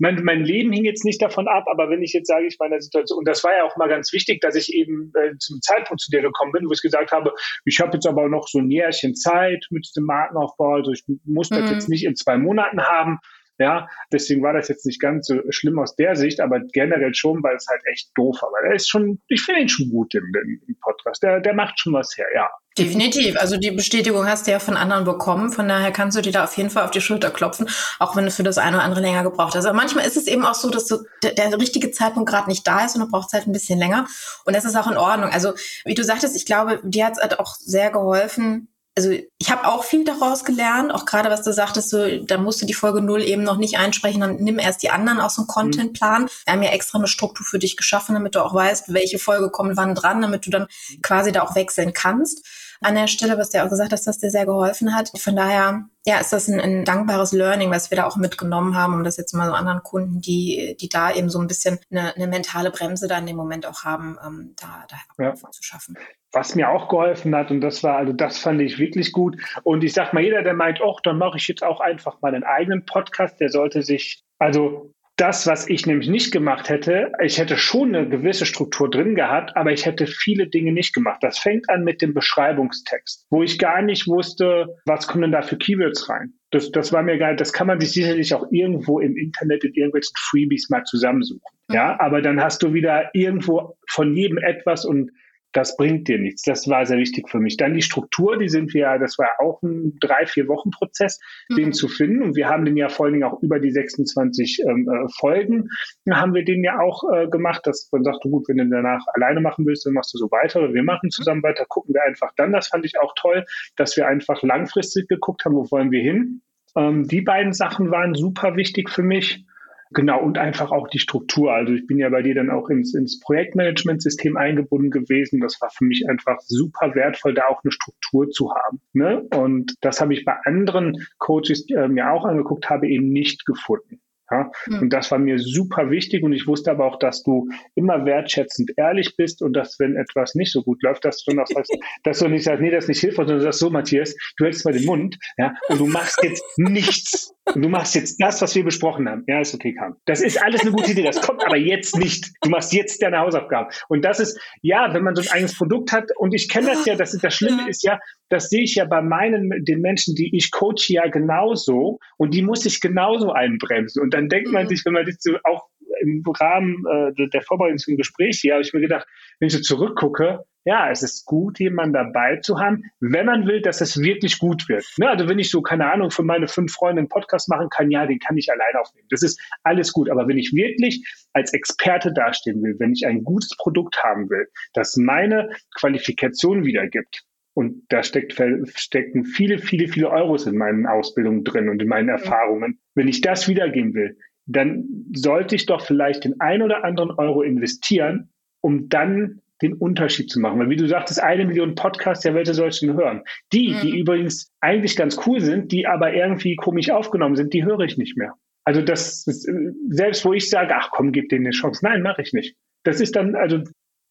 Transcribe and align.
mein, 0.00 0.22
mein 0.24 0.44
Leben 0.44 0.72
hing 0.72 0.84
jetzt 0.84 1.04
nicht 1.04 1.20
davon 1.22 1.48
ab, 1.48 1.64
aber 1.70 1.90
wenn 1.90 2.02
ich 2.02 2.12
jetzt 2.12 2.28
sage, 2.28 2.46
ich 2.46 2.58
meine 2.58 2.80
Situation, 2.80 3.23
und 3.24 3.28
das 3.30 3.42
war 3.42 3.56
ja 3.56 3.64
auch 3.64 3.78
mal 3.78 3.88
ganz 3.88 4.12
wichtig, 4.12 4.42
dass 4.42 4.54
ich 4.54 4.74
eben 4.74 5.10
äh, 5.14 5.34
zum 5.38 5.62
Zeitpunkt 5.62 6.02
zu 6.02 6.10
dir 6.10 6.20
gekommen 6.20 6.52
bin, 6.52 6.68
wo 6.68 6.72
ich 6.72 6.82
gesagt 6.82 7.10
habe, 7.10 7.32
ich 7.64 7.80
habe 7.80 7.92
jetzt 7.94 8.06
aber 8.06 8.28
noch 8.28 8.46
so 8.48 8.58
ein 8.58 8.70
Jährchen 8.70 9.14
Zeit 9.14 9.66
mit 9.70 9.88
dem 9.96 10.04
Markenaufbau, 10.04 10.74
also 10.74 10.92
ich 10.92 11.04
muss 11.24 11.48
das 11.48 11.62
mhm. 11.62 11.68
jetzt 11.68 11.88
nicht 11.88 12.04
in 12.04 12.16
zwei 12.16 12.36
Monaten 12.36 12.82
haben. 12.82 13.20
Ja, 13.58 13.88
deswegen 14.12 14.42
war 14.42 14.52
das 14.52 14.68
jetzt 14.68 14.84
nicht 14.84 15.00
ganz 15.00 15.28
so 15.28 15.40
schlimm 15.50 15.78
aus 15.78 15.94
der 15.94 16.16
Sicht, 16.16 16.40
aber 16.40 16.60
generell 16.72 17.14
schon, 17.14 17.42
weil 17.42 17.56
es 17.56 17.66
halt 17.68 17.82
echt 17.86 18.10
doof 18.16 18.38
war. 18.42 18.50
Weil 18.50 18.70
er 18.70 18.76
ist 18.76 18.88
schon, 18.88 19.20
ich 19.28 19.42
finde 19.42 19.62
ihn 19.62 19.68
schon 19.68 19.90
gut 19.90 20.14
im, 20.14 20.24
im 20.66 20.76
Podcast. 20.80 21.22
Der, 21.22 21.40
der 21.40 21.54
macht 21.54 21.78
schon 21.78 21.92
was 21.92 22.16
her, 22.16 22.26
ja. 22.34 22.50
Definitiv. 22.76 23.36
Also 23.38 23.56
die 23.56 23.70
Bestätigung 23.70 24.26
hast 24.26 24.48
du 24.48 24.50
ja 24.50 24.58
von 24.58 24.76
anderen 24.76 25.04
bekommen. 25.04 25.52
Von 25.52 25.68
daher 25.68 25.92
kannst 25.92 26.16
du 26.16 26.22
dir 26.22 26.32
da 26.32 26.42
auf 26.42 26.56
jeden 26.56 26.70
Fall 26.70 26.84
auf 26.84 26.90
die 26.90 27.00
Schulter 27.00 27.30
klopfen, 27.30 27.68
auch 28.00 28.16
wenn 28.16 28.24
du 28.24 28.32
für 28.32 28.42
das 28.42 28.58
eine 28.58 28.78
oder 28.78 28.84
andere 28.84 29.00
länger 29.00 29.22
gebraucht 29.22 29.54
hast. 29.54 29.64
Aber 29.64 29.76
manchmal 29.76 30.04
ist 30.04 30.16
es 30.16 30.26
eben 30.26 30.44
auch 30.44 30.54
so, 30.54 30.70
dass 30.70 30.86
du, 30.86 31.04
der, 31.22 31.34
der 31.34 31.56
richtige 31.60 31.92
Zeitpunkt 31.92 32.28
gerade 32.28 32.48
nicht 32.48 32.66
da 32.66 32.84
ist 32.84 32.96
und 32.96 33.02
du 33.02 33.08
brauchst 33.08 33.32
halt 33.32 33.46
ein 33.46 33.52
bisschen 33.52 33.78
länger. 33.78 34.08
Und 34.44 34.56
das 34.56 34.64
ist 34.64 34.74
auch 34.74 34.90
in 34.90 34.96
Ordnung. 34.96 35.30
Also 35.30 35.52
wie 35.84 35.94
du 35.94 36.02
sagtest, 36.02 36.34
ich 36.34 36.46
glaube, 36.46 36.80
dir 36.82 37.06
hat 37.06 37.12
es 37.12 37.22
halt 37.22 37.38
auch 37.38 37.54
sehr 37.54 37.92
geholfen, 37.92 38.73
also 38.96 39.10
ich 39.10 39.50
habe 39.50 39.66
auch 39.66 39.82
viel 39.82 40.04
daraus 40.04 40.44
gelernt, 40.44 40.94
auch 40.94 41.04
gerade 41.04 41.28
was 41.28 41.42
du 41.42 41.52
sagtest, 41.52 41.90
so, 41.90 42.18
da 42.18 42.38
musst 42.38 42.62
du 42.62 42.66
die 42.66 42.74
Folge 42.74 43.00
null 43.00 43.22
eben 43.22 43.42
noch 43.42 43.56
nicht 43.56 43.76
einsprechen, 43.76 44.20
dann 44.20 44.36
nimm 44.36 44.60
erst 44.60 44.82
die 44.82 44.90
anderen 44.90 45.20
aus 45.20 45.34
dem 45.34 45.48
Contentplan. 45.48 46.28
Wir 46.44 46.52
haben 46.52 46.62
ja 46.62 46.70
extra 46.70 46.98
eine 46.98 47.08
Struktur 47.08 47.44
für 47.44 47.58
dich 47.58 47.76
geschaffen, 47.76 48.14
damit 48.14 48.36
du 48.36 48.44
auch 48.44 48.54
weißt, 48.54 48.92
welche 48.92 49.18
Folge 49.18 49.50
kommt 49.50 49.76
wann 49.76 49.96
dran, 49.96 50.22
damit 50.22 50.46
du 50.46 50.50
dann 50.50 50.68
quasi 51.02 51.32
da 51.32 51.42
auch 51.42 51.56
wechseln 51.56 51.92
kannst 51.92 52.46
an 52.80 52.94
der 52.94 53.06
Stelle, 53.06 53.38
was 53.38 53.50
du 53.50 53.58
ja 53.58 53.64
auch 53.64 53.70
gesagt 53.70 53.92
hast, 53.92 54.06
dass 54.06 54.18
dir 54.18 54.30
sehr 54.30 54.46
geholfen 54.46 54.94
hat. 54.94 55.10
Von 55.18 55.36
daher, 55.36 55.84
ja, 56.06 56.18
ist 56.18 56.32
das 56.32 56.48
ein, 56.48 56.60
ein, 56.60 56.84
dankbares 56.84 57.32
Learning, 57.32 57.70
was 57.70 57.90
wir 57.90 57.96
da 57.96 58.06
auch 58.06 58.16
mitgenommen 58.16 58.76
haben, 58.76 58.94
um 58.94 59.04
das 59.04 59.16
jetzt 59.16 59.32
mal 59.32 59.48
so 59.48 59.54
anderen 59.54 59.82
Kunden, 59.82 60.20
die, 60.20 60.76
die 60.80 60.88
da 60.88 61.12
eben 61.12 61.30
so 61.30 61.38
ein 61.38 61.46
bisschen 61.46 61.78
eine, 61.90 62.14
eine 62.14 62.26
mentale 62.26 62.70
Bremse 62.70 63.08
da 63.08 63.18
in 63.18 63.26
dem 63.26 63.36
Moment 63.36 63.66
auch 63.66 63.84
haben, 63.84 64.18
ähm, 64.24 64.54
da, 64.60 64.86
da 64.88 65.24
ja. 65.24 65.34
zu 65.34 65.62
schaffen. 65.62 65.96
Was 66.32 66.54
mir 66.54 66.70
auch 66.70 66.88
geholfen 66.88 67.34
hat, 67.34 67.50
und 67.50 67.60
das 67.60 67.82
war, 67.82 67.96
also 67.96 68.12
das 68.12 68.38
fand 68.38 68.60
ich 68.60 68.78
wirklich 68.78 69.12
gut. 69.12 69.36
Und 69.62 69.84
ich 69.84 69.92
sag 69.92 70.12
mal, 70.12 70.22
jeder, 70.22 70.42
der 70.42 70.54
meint, 70.54 70.80
oh, 70.82 70.98
dann 71.02 71.18
mache 71.18 71.36
ich 71.36 71.46
jetzt 71.48 71.62
auch 71.62 71.80
einfach 71.80 72.20
mal 72.22 72.34
einen 72.34 72.44
eigenen 72.44 72.84
Podcast, 72.84 73.38
der 73.40 73.50
sollte 73.50 73.82
sich, 73.82 74.24
also 74.38 74.93
das, 75.16 75.46
was 75.46 75.68
ich 75.68 75.86
nämlich 75.86 76.08
nicht 76.08 76.32
gemacht 76.32 76.68
hätte, 76.68 77.12
ich 77.22 77.38
hätte 77.38 77.56
schon 77.56 77.94
eine 77.94 78.08
gewisse 78.08 78.46
Struktur 78.46 78.90
drin 78.90 79.14
gehabt, 79.14 79.56
aber 79.56 79.72
ich 79.72 79.86
hätte 79.86 80.06
viele 80.08 80.48
Dinge 80.48 80.72
nicht 80.72 80.92
gemacht. 80.92 81.22
Das 81.22 81.38
fängt 81.38 81.70
an 81.70 81.84
mit 81.84 82.02
dem 82.02 82.14
Beschreibungstext, 82.14 83.26
wo 83.30 83.42
ich 83.42 83.58
gar 83.58 83.80
nicht 83.82 84.08
wusste, 84.08 84.66
was 84.86 85.06
kommen 85.06 85.22
denn 85.22 85.32
da 85.32 85.42
für 85.42 85.56
Keywords 85.56 86.08
rein. 86.08 86.32
Das, 86.50 86.72
das 86.72 86.92
war 86.92 87.02
mir 87.02 87.18
geil. 87.18 87.36
Das 87.36 87.52
kann 87.52 87.68
man 87.68 87.80
sich 87.80 87.92
sicherlich 87.92 88.34
auch 88.34 88.46
irgendwo 88.50 88.98
im 88.98 89.16
Internet 89.16 89.62
in 89.64 89.74
irgendwelchen 89.74 90.14
Freebies 90.18 90.68
mal 90.70 90.82
zusammensuchen. 90.84 91.42
Ja, 91.70 91.94
mhm. 91.94 92.00
aber 92.00 92.22
dann 92.22 92.40
hast 92.40 92.62
du 92.62 92.74
wieder 92.74 93.10
irgendwo 93.12 93.76
von 93.88 94.14
jedem 94.14 94.38
etwas 94.38 94.84
und 94.84 95.10
das 95.54 95.76
bringt 95.76 96.08
dir 96.08 96.18
nichts. 96.18 96.42
Das 96.42 96.68
war 96.68 96.84
sehr 96.84 96.98
wichtig 96.98 97.30
für 97.30 97.38
mich. 97.38 97.56
Dann 97.56 97.74
die 97.74 97.82
Struktur, 97.82 98.36
die 98.36 98.48
sind 98.48 98.74
wir, 98.74 98.98
das 98.98 99.18
war 99.18 99.30
auch 99.40 99.62
ein 99.62 99.96
drei, 100.00 100.26
vier 100.26 100.48
Wochen 100.48 100.70
Prozess, 100.70 101.20
mhm. 101.48 101.56
den 101.56 101.72
zu 101.72 101.88
finden. 101.88 102.22
Und 102.22 102.36
wir 102.36 102.48
haben 102.48 102.64
den 102.64 102.76
ja 102.76 102.88
vor 102.88 103.06
allen 103.06 103.14
Dingen 103.14 103.24
auch 103.24 103.40
über 103.40 103.60
die 103.60 103.70
26 103.70 104.62
ähm, 104.68 104.88
äh, 104.88 105.08
Folgen, 105.16 105.68
haben 106.10 106.34
wir 106.34 106.44
den 106.44 106.64
ja 106.64 106.80
auch 106.80 107.04
äh, 107.12 107.28
gemacht, 107.28 107.62
dass 107.64 107.88
man 107.92 108.02
sagt, 108.02 108.22
gut, 108.22 108.48
wenn 108.48 108.58
du 108.58 108.68
danach 108.68 109.04
alleine 109.14 109.40
machen 109.40 109.64
willst, 109.64 109.86
dann 109.86 109.94
machst 109.94 110.12
du 110.12 110.18
so 110.18 110.30
weiter. 110.32 110.60
Oder 110.60 110.74
wir 110.74 110.82
machen 110.82 111.10
zusammen 111.10 111.42
weiter, 111.44 111.64
gucken 111.68 111.94
wir 111.94 112.02
einfach 112.02 112.32
dann. 112.36 112.52
Das 112.52 112.68
fand 112.68 112.84
ich 112.84 112.98
auch 113.00 113.14
toll, 113.16 113.44
dass 113.76 113.96
wir 113.96 114.08
einfach 114.08 114.42
langfristig 114.42 115.08
geguckt 115.08 115.44
haben, 115.44 115.54
wo 115.54 115.70
wollen 115.70 115.92
wir 115.92 116.02
hin. 116.02 116.42
Ähm, 116.76 117.06
die 117.06 117.20
beiden 117.20 117.52
Sachen 117.52 117.92
waren 117.92 118.14
super 118.14 118.56
wichtig 118.56 118.90
für 118.90 119.04
mich. 119.04 119.44
Genau, 119.90 120.22
und 120.22 120.38
einfach 120.38 120.72
auch 120.72 120.88
die 120.88 120.98
Struktur. 120.98 121.52
Also 121.52 121.72
ich 121.72 121.86
bin 121.86 121.98
ja 121.98 122.08
bei 122.08 122.22
dir 122.22 122.34
dann 122.34 122.50
auch 122.50 122.68
ins, 122.68 122.94
ins 122.94 123.20
Projektmanagementsystem 123.20 124.36
eingebunden 124.36 124.90
gewesen. 124.90 125.40
Das 125.40 125.60
war 125.60 125.70
für 125.70 125.84
mich 125.84 126.08
einfach 126.08 126.40
super 126.40 126.94
wertvoll, 126.94 127.34
da 127.34 127.46
auch 127.48 127.62
eine 127.62 127.72
Struktur 127.72 128.30
zu 128.30 128.50
haben. 128.54 128.80
Ne? 128.92 129.26
Und 129.34 129.74
das 129.80 130.00
habe 130.00 130.14
ich 130.14 130.24
bei 130.24 130.34
anderen 130.44 131.06
Coaches 131.18 131.66
äh, 131.70 131.88
mir 131.88 132.10
auch 132.10 132.24
angeguckt, 132.24 132.70
habe 132.70 132.88
eben 132.88 133.10
nicht 133.10 133.44
gefunden. 133.44 134.00
Ja? 134.30 134.50
Mhm. 134.66 134.82
Und 134.82 134.92
das 134.92 135.10
war 135.10 135.18
mir 135.18 135.38
super 135.38 135.90
wichtig 135.90 136.22
und 136.22 136.32
ich 136.32 136.46
wusste 136.46 136.70
aber 136.70 136.86
auch, 136.86 136.98
dass 136.98 137.22
du 137.22 137.48
immer 137.74 138.04
wertschätzend 138.04 138.72
ehrlich 138.76 139.16
bist 139.16 139.42
und 139.42 139.52
dass, 139.54 139.78
wenn 139.78 139.96
etwas 139.96 140.34
nicht 140.34 140.52
so 140.52 140.62
gut 140.62 140.82
läuft, 140.82 141.04
dass 141.04 141.22
du 141.24 141.34
noch 141.34 141.46
sagst, 141.46 141.72
dass 142.04 142.18
du 142.18 142.28
nicht 142.28 142.44
sagst, 142.44 142.60
nee, 142.60 142.70
das 142.70 142.84
ist 142.84 142.88
nicht 142.88 143.00
hilfreich, 143.00 143.26
sondern 143.26 143.38
du 143.38 143.44
sagst 143.44 143.60
so, 143.60 143.70
Matthias, 143.70 144.16
du 144.36 144.44
hältst 144.44 144.64
mal 144.64 144.72
den 144.72 144.84
Mund, 144.84 145.18
ja, 145.36 145.54
und 145.68 145.80
du 145.80 145.86
machst 145.86 146.22
jetzt 146.22 146.44
nichts. 146.56 147.34
Und 147.52 147.60
du 147.60 147.68
machst 147.68 147.94
jetzt 147.94 148.20
das, 148.22 148.40
was 148.40 148.54
wir 148.54 148.64
besprochen 148.64 149.08
haben. 149.08 149.24
Ja, 149.26 149.40
ist 149.40 149.54
okay, 149.54 149.74
Kam. 149.74 149.96
Das 150.06 150.22
ist 150.22 150.42
alles 150.42 150.62
eine 150.62 150.72
gute 150.72 150.92
Idee. 150.92 151.02
Das 151.02 151.20
kommt 151.20 151.44
aber 151.44 151.56
jetzt 151.56 151.96
nicht. 151.96 152.32
Du 152.40 152.48
machst 152.48 152.72
jetzt 152.72 153.02
deine 153.02 153.18
Hausaufgaben. 153.18 153.68
Und 153.88 154.02
das 154.04 154.18
ist, 154.18 154.40
ja, 154.62 154.92
wenn 154.94 155.04
man 155.04 155.14
so 155.14 155.22
ein 155.22 155.28
eigenes 155.28 155.56
Produkt 155.56 155.92
hat, 155.92 156.10
und 156.16 156.34
ich 156.34 156.48
kenne 156.48 156.68
das 156.68 156.86
ja, 156.86 156.94
das, 156.96 157.12
das 157.12 157.34
Schlimme 157.34 157.68
ist 157.68 157.82
ja, 157.82 157.98
das 158.30 158.48
sehe 158.48 158.62
ich 158.62 158.76
ja 158.76 158.86
bei 158.86 159.02
meinen, 159.02 159.50
den 159.64 159.80
Menschen, 159.80 160.14
die 160.14 160.34
ich 160.34 160.50
coache, 160.50 160.88
ja 160.88 161.06
genauso. 161.08 161.98
Und 162.16 162.32
die 162.32 162.42
muss 162.42 162.64
ich 162.64 162.80
genauso 162.80 163.32
einbremsen. 163.32 164.02
Und 164.02 164.14
dann 164.14 164.28
denkt 164.28 164.50
man 164.50 164.64
mhm. 164.64 164.68
sich, 164.68 164.82
wenn 164.86 164.94
man 164.94 165.04
das 165.04 165.16
so 165.20 165.36
auch 165.44 165.66
im 166.04 166.22
Rahmen 166.26 166.84
äh, 166.86 167.28
der 167.28 167.42
Vorbereitung 167.42 167.78
zum 167.78 167.96
Gespräch 167.96 168.38
hier, 168.40 168.54
habe 168.54 168.62
ich 168.62 168.72
mir 168.72 168.80
gedacht, 168.80 169.06
wenn 169.38 169.48
ich 169.48 169.54
so 169.54 169.60
zurückgucke, 169.60 170.44
ja, 170.66 170.90
es 170.90 171.02
ist 171.02 171.26
gut, 171.26 171.58
jemanden 171.58 171.92
dabei 171.92 172.38
zu 172.40 172.58
haben, 172.58 172.84
wenn 173.00 173.26
man 173.26 173.46
will, 173.46 173.60
dass 173.60 173.80
es 173.80 174.00
wirklich 174.00 174.38
gut 174.38 174.68
wird. 174.68 174.84
Ne? 174.96 175.08
Also 175.08 175.28
wenn 175.28 175.38
ich 175.38 175.50
so, 175.50 175.60
keine 175.60 175.92
Ahnung, 175.92 176.10
für 176.10 176.22
meine 176.22 176.48
fünf 176.48 176.72
Freunde 176.72 177.00
einen 177.00 177.08
Podcast 177.08 177.50
machen 177.50 177.68
kann, 177.68 177.90
ja, 177.90 178.06
den 178.06 178.18
kann 178.18 178.36
ich 178.38 178.50
allein 178.50 178.74
aufnehmen. 178.80 179.06
Das 179.10 179.22
ist 179.22 179.40
alles 179.62 179.92
gut. 179.92 180.10
Aber 180.10 180.26
wenn 180.26 180.38
ich 180.38 180.52
wirklich 180.54 181.04
als 181.34 181.52
Experte 181.52 182.12
dastehen 182.14 182.62
will, 182.62 182.76
wenn 182.78 182.92
ich 182.92 183.06
ein 183.06 183.24
gutes 183.24 183.50
Produkt 183.58 184.02
haben 184.02 184.30
will, 184.30 184.46
das 184.72 184.96
meine 184.96 185.50
Qualifikation 185.78 186.64
wiedergibt, 186.64 187.24
und 187.56 187.84
da 187.88 188.02
steckt, 188.02 188.34
stecken 188.74 189.24
viele, 189.24 189.58
viele, 189.58 189.86
viele 189.86 190.10
Euros 190.10 190.46
in 190.46 190.56
meinen 190.56 190.86
Ausbildungen 190.86 191.44
drin 191.44 191.68
und 191.68 191.80
in 191.80 191.86
meinen 191.86 192.08
Erfahrungen. 192.08 192.80
Wenn 192.96 193.06
ich 193.06 193.20
das 193.20 193.46
wiedergeben 193.48 193.94
will, 193.94 194.18
dann 194.46 194.84
sollte 195.14 195.54
ich 195.54 195.66
doch 195.66 195.80
vielleicht 195.80 196.24
den 196.24 196.40
ein 196.40 196.62
oder 196.62 196.84
anderen 196.84 197.10
Euro 197.12 197.42
investieren, 197.42 198.30
um 198.60 198.88
dann 198.88 199.40
den 199.62 199.74
Unterschied 199.74 200.30
zu 200.30 200.40
machen. 200.40 200.58
Weil 200.58 200.70
wie 200.70 200.76
du 200.76 200.86
sagtest, 200.86 201.22
eine 201.22 201.46
Million 201.46 201.74
Podcasts, 201.74 202.24
ja, 202.24 202.34
welche 202.34 202.54
sollst 202.54 202.82
du 202.82 202.86
denn 202.86 202.96
hören? 202.96 203.22
Die, 203.52 203.70
mhm. 203.70 203.80
die 203.80 203.98
übrigens 204.00 204.52
eigentlich 204.60 204.96
ganz 204.96 205.18
cool 205.26 205.40
sind, 205.40 205.72
die 205.72 205.86
aber 205.86 206.12
irgendwie 206.12 206.56
komisch 206.56 206.90
aufgenommen 206.90 207.36
sind, 207.36 207.54
die 207.54 207.64
höre 207.64 207.80
ich 207.80 207.96
nicht 207.96 208.16
mehr. 208.16 208.34
Also 208.64 208.82
das, 208.82 209.26
ist, 209.26 209.48
selbst 209.88 210.24
wo 210.24 210.32
ich 210.32 210.48
sage, 210.48 210.74
ach 210.74 210.90
komm, 210.90 211.12
gib 211.12 211.28
denen 211.28 211.46
eine 211.46 211.52
Chance. 211.52 211.84
Nein, 211.84 212.02
mache 212.02 212.22
ich 212.22 212.32
nicht. 212.32 212.56
Das 212.82 213.00
ist 213.00 213.14
dann, 213.16 213.34
also 213.34 213.62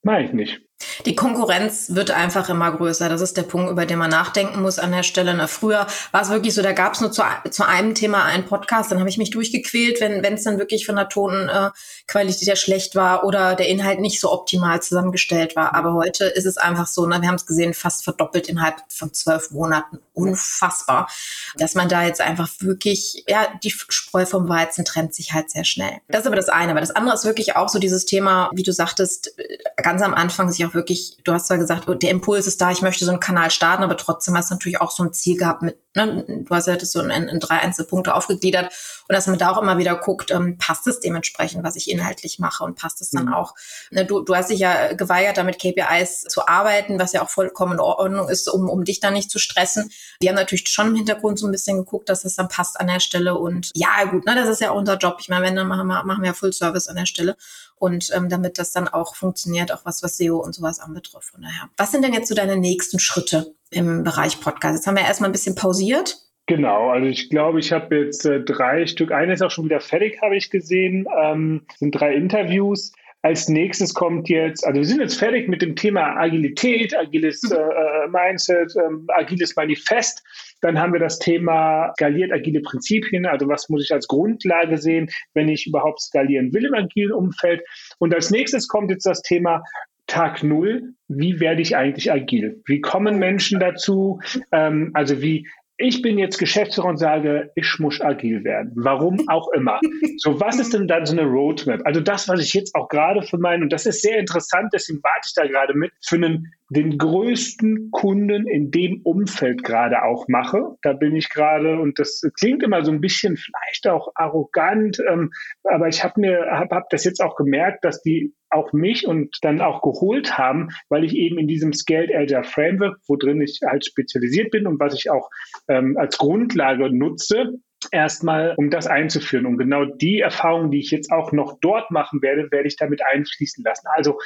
mache 0.04 0.24
ich 0.24 0.34
nicht. 0.34 0.62
Die 1.06 1.16
Konkurrenz 1.16 1.88
wird 1.90 2.12
einfach 2.12 2.50
immer 2.50 2.72
größer. 2.72 3.10
Das 3.10 3.22
ist 3.22 3.38
der 3.38 3.44
Punkt, 3.44 3.72
über 3.72 3.86
den 3.86 4.00
man 4.00 4.10
nachdenken 4.10 4.62
muss 4.62 4.80
an 4.80 4.92
der 4.92 5.04
Stelle. 5.04 5.34
Na, 5.34 5.48
früher 5.48 5.88
war 6.12 6.22
es 6.22 6.30
wirklich 6.30 6.54
so, 6.54 6.62
da 6.62 6.72
gab 6.72 6.94
es 6.94 7.02
nur 7.02 7.12
zu, 7.12 7.24
zu 7.50 7.68
einem 7.68 7.96
Thema 7.96 8.24
einen 8.24 8.46
Podcast, 8.46 8.92
dann 8.92 9.00
habe 9.00 9.10
ich 9.10 9.18
mich 9.18 9.32
durchgequält, 9.32 10.02
wenn 10.02 10.24
es 10.34 10.44
dann 10.44 10.60
wirklich 10.60 10.86
von 10.86 10.96
der 10.96 11.10
Tonqualität 11.10 12.48
äh, 12.48 12.56
schlecht 12.56 12.96
war 12.96 13.24
oder 13.24 13.56
der 13.56 13.68
Inhalt 13.68 14.00
nicht 14.00 14.20
so 14.20 14.32
optimal 14.32 14.82
zusammengestellt 14.82 15.56
war. 15.56 15.76
Aber 15.76 15.94
heute 15.94 16.26
ist 16.26 16.46
es 16.46 16.58
einfach 16.58 16.88
so, 16.88 17.06
ne, 17.06 17.22
wir 17.22 17.28
haben 17.28 17.36
es 17.36 17.46
gesehen, 17.46 17.74
fast 17.74 18.04
verdoppelt 18.04 18.48
innerhalb 18.50 18.76
von 18.90 19.14
zwölf 19.14 19.52
Monaten. 19.52 20.00
Unfassbar. 20.14 21.10
Dass 21.58 21.76
man 21.76 21.90
da 21.90 22.04
jetzt 22.04 22.22
einfach 22.22 22.50
wirklich, 22.60 23.24
ja, 23.28 23.48
die 23.64 23.72
Spreu 23.72 24.26
vom 24.26 24.48
Weizen 24.50 24.86
trennt 24.86 25.16
sich 25.16 25.34
halt 25.34 25.50
sehr 25.50 25.66
schnell. 25.66 25.98
Das 26.08 26.22
ist 26.22 26.28
aber 26.28 26.36
das 26.36 26.50
eine. 26.50 26.72
Aber 26.72 26.82
das 26.82 26.92
andere 26.92 27.16
ist 27.16 27.26
wirklich 27.26 27.56
auch 27.56 27.70
so 27.70 27.80
dieses 27.80 28.06
Thema, 28.06 28.50
wie 28.54 28.64
du 28.64 28.72
sagtest, 28.72 29.38
äh, 29.38 29.58
ganz 29.82 30.02
am 30.02 30.14
Anfang 30.14 30.52
sich 30.52 30.66
auch 30.66 30.73
wirklich, 30.74 31.18
du 31.24 31.34
hast 31.34 31.48
zwar 31.48 31.58
gesagt, 31.58 31.88
der 31.88 32.10
Impuls 32.10 32.48
ist 32.48 32.62
da, 32.62 32.72
ich 32.72 32.82
möchte 32.82 33.06
so 33.06 33.12
einen 33.12 33.20
Kanal 33.20 33.52
starten, 33.52 33.84
aber 33.84 33.98
trotzdem 33.98 34.38
hast 34.38 34.50
du 34.50 34.56
natürlich 34.56 34.82
auch 34.82 34.92
so 34.92 35.04
ein 35.04 35.14
Ziel 35.14 35.38
gehabt 35.38 35.62
mit, 35.62 35.78
ne, 35.96 36.26
du 36.28 36.56
hast 36.56 36.68
ja 36.68 36.76
das 36.76 36.92
so 36.92 37.02
in, 37.02 37.10
in 37.10 37.40
drei 37.40 37.60
Einzelpunkte 37.60 38.14
aufgegliedert 38.14 38.74
und 39.08 39.14
dass 39.14 39.28
man 39.28 39.38
da 39.38 39.52
auch 39.52 39.62
immer 39.62 39.78
wieder 39.78 39.96
guckt, 39.96 40.32
ähm, 40.32 40.58
passt 40.58 40.88
es 40.88 41.00
dementsprechend, 41.00 41.64
was 41.64 41.76
ich 41.76 41.90
inhaltlich 41.90 42.40
mache 42.40 42.64
und 42.64 42.76
passt 42.76 43.02
es 43.02 43.12
dann 43.12 43.26
mhm. 43.26 43.34
auch. 43.34 43.56
Ne, 43.92 44.06
du, 44.06 44.22
du 44.22 44.36
hast 44.36 44.50
dich 44.50 44.60
ja 44.60 44.94
geweigert, 44.94 45.38
damit 45.38 45.60
KPIs 45.60 46.22
zu 46.22 46.48
arbeiten, 46.48 47.00
was 47.00 47.14
ja 47.14 47.24
auch 47.24 47.30
vollkommen 47.30 47.74
in 47.74 47.80
Ordnung 47.80 48.30
ist, 48.30 48.48
um, 48.50 48.70
um 48.70 48.84
dich 48.84 49.00
da 49.00 49.12
nicht 49.12 49.30
zu 49.30 49.40
stressen. 49.40 49.92
Wir 50.20 50.30
haben 50.30 50.36
natürlich 50.36 50.68
schon 50.70 50.88
im 50.88 50.96
Hintergrund 50.96 51.40
so 51.40 51.48
ein 51.48 51.52
bisschen 51.52 51.78
geguckt, 51.78 52.10
dass 52.10 52.26
es 52.26 52.36
dann 52.36 52.48
passt 52.48 52.80
an 52.80 52.88
der 52.88 53.00
Stelle 53.00 53.36
und 53.36 53.72
ja, 53.76 54.04
gut, 54.06 54.26
ne, 54.26 54.36
das 54.36 54.50
ist 54.50 54.62
ja 54.62 54.72
unser 54.72 54.98
Job. 54.98 55.18
Ich 55.20 55.30
meine, 55.30 55.46
wenn, 55.46 55.56
dann 55.56 55.68
machen 55.68 55.88
wir, 55.88 56.04
machen 56.04 56.24
wir 56.24 56.34
Full 56.34 56.54
Service 56.54 56.88
an 56.88 56.96
der 56.96 57.06
Stelle. 57.06 57.36
Und 57.84 58.12
ähm, 58.16 58.30
damit 58.30 58.60
das 58.60 58.72
dann 58.72 58.88
auch 58.88 59.14
funktioniert, 59.14 59.74
auch 59.74 59.84
was, 59.84 60.02
was 60.04 60.16
SEO 60.16 60.38
und 60.38 60.56
sowas 60.56 60.80
anbetrifft. 60.80 61.32
Von 61.32 61.42
daher. 61.42 61.70
Was 61.76 61.92
sind 61.92 62.02
denn 62.06 62.14
jetzt 62.14 62.30
so 62.30 62.36
deine 62.36 62.56
nächsten 62.56 62.98
Schritte 62.98 63.56
im 63.72 64.06
Bereich 64.06 64.40
Podcast? 64.40 64.78
Jetzt 64.78 64.88
haben 64.88 64.96
wir 64.96 65.04
erstmal 65.04 65.30
ein 65.30 65.34
bisschen 65.34 65.56
pausiert. 65.56 66.16
Genau, 66.46 66.92
also 66.92 67.08
ich 67.08 67.30
glaube, 67.30 67.60
ich 67.60 67.74
habe 67.74 67.94
jetzt 67.98 68.26
äh, 68.26 68.40
drei 68.40 68.88
Stück. 68.88 69.12
Eine 69.12 69.34
ist 69.34 69.42
auch 69.42 69.52
schon 69.52 69.66
wieder 69.66 69.82
fertig, 69.82 70.22
habe 70.22 70.38
ich 70.38 70.50
gesehen. 70.50 71.08
Ähm, 71.22 71.66
sind 71.78 71.92
drei 71.92 72.14
Interviews. 72.16 72.94
Als 73.24 73.48
nächstes 73.48 73.94
kommt 73.94 74.28
jetzt, 74.28 74.68
also 74.68 74.82
wir 74.82 74.86
sind 74.86 75.00
jetzt 75.00 75.18
fertig 75.18 75.48
mit 75.48 75.62
dem 75.62 75.78
Thema 75.78 76.18
Agilität, 76.18 76.96
agiles 76.96 77.42
mhm. 77.44 77.56
äh, 77.56 78.08
Mindset, 78.10 78.76
äh, 78.76 79.14
agiles 79.14 79.56
Manifest. 79.56 80.22
Dann 80.62 80.78
haben 80.78 80.92
wir 80.92 81.00
das 81.00 81.20
Thema 81.20 81.94
skaliert 81.94 82.34
agile 82.34 82.62
Prinzipien, 82.62 83.26
also 83.26 83.48
was 83.48 83.70
muss 83.70 83.84
ich 83.84 83.94
als 83.94 84.08
Grundlage 84.08 84.78
sehen, 84.78 85.10
wenn 85.34 85.48
ich 85.48 85.66
überhaupt 85.66 86.02
skalieren 86.02 86.54
will 86.54 86.66
im 86.66 86.74
agilen 86.74 87.14
Umfeld. 87.14 87.62
Und 87.98 88.14
als 88.14 88.30
nächstes 88.30 88.68
kommt 88.68 88.92
jetzt 88.92 89.06
das 89.06 89.22
Thema 89.22 89.64
Tag 90.08 90.44
Null, 90.44 90.94
wie 91.08 91.40
werde 91.40 91.62
ich 91.62 91.78
eigentlich 91.78 92.12
agil? 92.12 92.62
Wie 92.66 92.82
kommen 92.82 93.20
Menschen 93.20 93.62
dazu? 93.62 94.20
Ähm, 94.52 94.92
also 94.94 95.22
wie 95.22 95.48
ich 95.84 96.02
bin 96.02 96.18
jetzt 96.18 96.38
Geschäftsführer 96.38 96.88
und 96.88 96.98
sage, 96.98 97.52
ich 97.56 97.78
muss 97.78 98.00
agil 98.00 98.46
werden. 98.46 98.72
Warum 98.76 99.20
auch 99.28 99.50
immer. 99.52 99.80
So, 100.18 100.40
was 100.40 100.60
ist 100.60 100.74
denn 100.74 100.88
dann 100.88 101.06
so 101.06 101.18
eine 101.18 101.28
Roadmap? 101.28 101.82
Also 101.86 102.00
das, 102.00 102.30
was 102.30 102.40
ich 102.40 102.54
jetzt 102.54 102.76
auch 102.76 102.88
gerade 102.88 103.24
für 103.24 103.38
meinen, 103.38 103.64
und 103.64 103.74
das 103.74 103.86
ist 103.86 104.02
sehr 104.02 104.20
interessant, 104.20 104.70
deswegen 104.72 105.02
warte 105.02 105.26
ich 105.26 105.34
da 105.34 105.46
gerade 105.46 105.74
mit, 105.74 105.92
für 106.06 106.16
einen 106.16 106.54
den 106.70 106.98
größten 106.98 107.90
Kunden 107.92 108.48
in 108.48 108.72
dem 108.72 109.02
Umfeld 109.04 109.64
gerade 109.64 110.04
auch 110.04 110.28
mache. 110.28 110.76
Da 110.82 110.94
bin 110.94 111.16
ich 111.16 111.30
gerade, 111.30 111.80
und 111.80 112.00
das 112.00 112.22
klingt 112.40 112.64
immer 112.64 112.84
so 112.86 112.92
ein 112.92 113.02
bisschen 113.02 113.38
vielleicht 113.38 113.88
auch 113.88 114.10
arrogant, 114.16 115.00
ähm, 115.10 115.32
aber 115.64 115.88
ich 115.88 116.04
habe 116.04 116.22
mir, 116.22 116.46
habe 116.52 116.76
hab 116.76 116.90
das 116.90 117.04
jetzt 117.04 117.22
auch 117.22 117.36
gemerkt, 117.36 117.84
dass 117.84 118.02
die 118.02 118.34
auch 118.54 118.74
mich 118.74 119.08
und 119.08 119.38
dann 119.42 119.62
auch 119.62 119.82
geholt 119.82 120.38
haben, 120.38 120.70
weil 120.90 121.04
ich 121.04 121.16
eben 121.16 121.38
in 121.38 121.48
diesem 121.48 121.74
Scaled 121.74 122.14
Agile 122.14 122.44
Framework, 122.44 122.98
wo 123.08 123.16
drin 123.16 123.42
ich 123.42 123.60
halt 123.66 123.86
spezialisiert 123.86 124.52
bin 124.52 124.68
und 124.68 124.80
was 124.80 124.94
ich 124.94 125.10
auch 125.10 125.30
ähm, 125.68 125.98
als 125.98 126.18
Grundlage 126.18 126.90
nutze, 126.90 127.54
erstmal, 127.92 128.56
um 128.58 128.70
das 128.70 128.88
einzuführen. 128.88 129.46
Und 129.46 129.58
genau 129.58 129.86
die 129.86 130.20
Erfahrungen, 130.20 130.72
die 130.72 130.80
ich 130.80 130.92
jetzt 130.92 131.12
auch 131.12 131.32
noch 131.32 131.58
dort 131.62 131.92
machen 131.92 132.22
werde, 132.22 132.50
werde 132.52 132.68
ich 132.68 132.78
damit 132.78 133.02
einfließen 133.06 133.64
lassen. 133.64 133.88
Also 133.96 134.18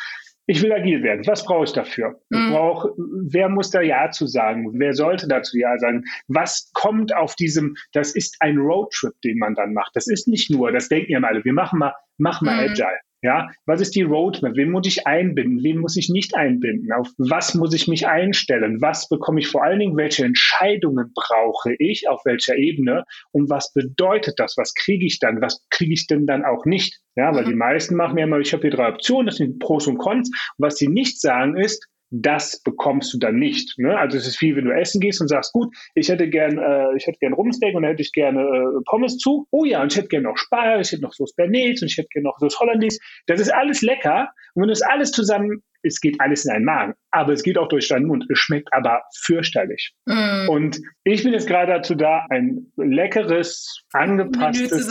ich 0.49 0.63
will 0.63 0.71
agil 0.71 1.03
werden. 1.03 1.27
Was 1.27 1.43
brauche 1.43 1.65
ich 1.65 1.73
dafür? 1.73 2.21
Ich 2.29 2.39
mhm. 2.39 2.51
brauche, 2.51 2.93
wer 2.97 3.49
muss 3.49 3.69
da 3.69 3.81
Ja 3.81 4.11
zu 4.11 4.27
sagen? 4.27 4.79
Wer 4.79 4.93
sollte 4.93 5.27
dazu 5.27 5.57
Ja 5.57 5.77
sagen? 5.77 6.05
Was 6.27 6.71
kommt 6.73 7.13
auf 7.13 7.35
diesem, 7.35 7.75
das 7.91 8.15
ist 8.15 8.37
ein 8.39 8.57
Roadtrip, 8.57 9.13
den 9.23 9.39
man 9.39 9.55
dann 9.55 9.73
macht. 9.73 9.95
Das 9.95 10.07
ist 10.07 10.27
nicht 10.27 10.49
nur, 10.49 10.71
das 10.71 10.87
denken 10.87 11.11
ja 11.11 11.19
alle, 11.21 11.43
wir 11.43 11.53
machen 11.53 11.79
mal, 11.79 11.93
machen 12.17 12.45
mal 12.45 12.55
mhm. 12.55 12.71
Agile. 12.71 12.99
Ja, 13.23 13.49
was 13.65 13.81
ist 13.81 13.95
die 13.95 14.03
Roadmap? 14.03 14.55
Wen 14.55 14.69
muss 14.69 14.85
ich 14.85 15.07
einbinden? 15.07 15.63
Wen 15.63 15.79
muss 15.79 15.97
ich 15.97 16.09
nicht 16.09 16.35
einbinden? 16.35 16.91
Auf 16.91 17.09
was 17.17 17.55
muss 17.55 17.73
ich 17.73 17.87
mich 17.87 18.07
einstellen? 18.07 18.79
Was 18.79 19.09
bekomme 19.09 19.39
ich 19.39 19.47
vor 19.47 19.63
allen 19.63 19.79
Dingen? 19.79 19.97
Welche 19.97 20.23
Entscheidungen 20.23 21.11
brauche 21.15 21.73
ich? 21.79 22.07
Auf 22.07 22.21
welcher 22.25 22.55
Ebene? 22.55 23.05
Und 23.31 23.49
was 23.49 23.73
bedeutet 23.73 24.35
das? 24.37 24.55
Was 24.57 24.75
kriege 24.75 25.05
ich 25.05 25.19
dann? 25.19 25.41
Was 25.41 25.65
kriege 25.71 25.93
ich 25.93 26.05
denn 26.05 26.27
dann 26.27 26.45
auch 26.45 26.65
nicht? 26.65 26.99
Ja, 27.15 27.33
weil 27.33 27.45
mhm. 27.45 27.49
die 27.49 27.55
meisten 27.55 27.95
machen 27.95 28.17
ja 28.19 28.25
immer, 28.25 28.39
ich 28.39 28.53
habe 28.53 28.61
hier 28.61 28.71
drei 28.71 28.89
Optionen, 28.89 29.25
das 29.25 29.37
sind 29.37 29.57
Pros 29.57 29.87
und 29.87 29.97
Cons. 29.97 30.29
Und 30.29 30.65
was 30.65 30.77
sie 30.77 30.87
nicht 30.87 31.19
sagen 31.19 31.57
ist, 31.57 31.87
das 32.09 32.61
bekommst 32.63 33.13
du 33.13 33.19
dann 33.19 33.35
nicht. 33.35 33.77
Ne? 33.77 33.97
Also 33.97 34.17
es 34.17 34.27
ist 34.27 34.41
wie, 34.41 34.55
wenn 34.55 34.65
du 34.65 34.71
essen 34.71 35.01
gehst 35.01 35.21
und 35.21 35.27
sagst, 35.27 35.51
gut, 35.53 35.75
ich 35.95 36.09
hätte 36.09 36.29
gern, 36.29 36.57
äh, 36.57 36.95
ich 36.95 37.05
hätte 37.05 37.19
gern 37.19 37.33
Rumsteak 37.33 37.75
und 37.75 37.83
dann 37.83 37.91
hätte 37.91 38.01
ich 38.01 38.13
gerne 38.13 38.41
äh, 38.41 38.81
Pommes 38.85 39.17
zu. 39.17 39.47
Oh 39.51 39.65
ja, 39.65 39.81
und 39.81 39.91
ich 39.91 39.97
hätte 39.97 40.07
gern 40.07 40.23
noch 40.23 40.37
Spar, 40.37 40.79
ich 40.79 40.91
hätte 40.91 41.01
noch 41.01 41.13
Sauce 41.13 41.33
Bernays 41.35 41.81
und 41.81 41.89
ich 41.89 41.97
hätte 41.97 42.09
gern 42.11 42.23
noch 42.23 42.37
Sauce 42.39 42.59
Hollandaise. 42.59 42.99
Das 43.25 43.39
ist 43.39 43.53
alles 43.53 43.81
lecker. 43.81 44.29
Und 44.53 44.61
wenn 44.61 44.67
du 44.67 44.73
das 44.73 44.81
alles 44.81 45.11
zusammen 45.11 45.61
es 45.83 45.99
geht 45.99 46.19
alles 46.19 46.45
in 46.45 46.51
einen 46.51 46.65
Magen, 46.65 46.93
aber 47.11 47.33
es 47.33 47.43
geht 47.43 47.57
auch 47.57 47.67
durch 47.67 47.87
deinen 47.87 48.05
Mund. 48.05 48.25
Es 48.29 48.39
schmeckt 48.39 48.67
aber 48.71 49.01
fürchterlich. 49.23 49.93
Mm. 50.05 50.49
Und 50.49 50.81
ich 51.03 51.23
bin 51.23 51.33
jetzt 51.33 51.47
gerade 51.47 51.71
dazu 51.73 51.95
da, 51.95 52.25
ein 52.29 52.71
leckeres, 52.75 53.83
angepasstes 53.93 54.87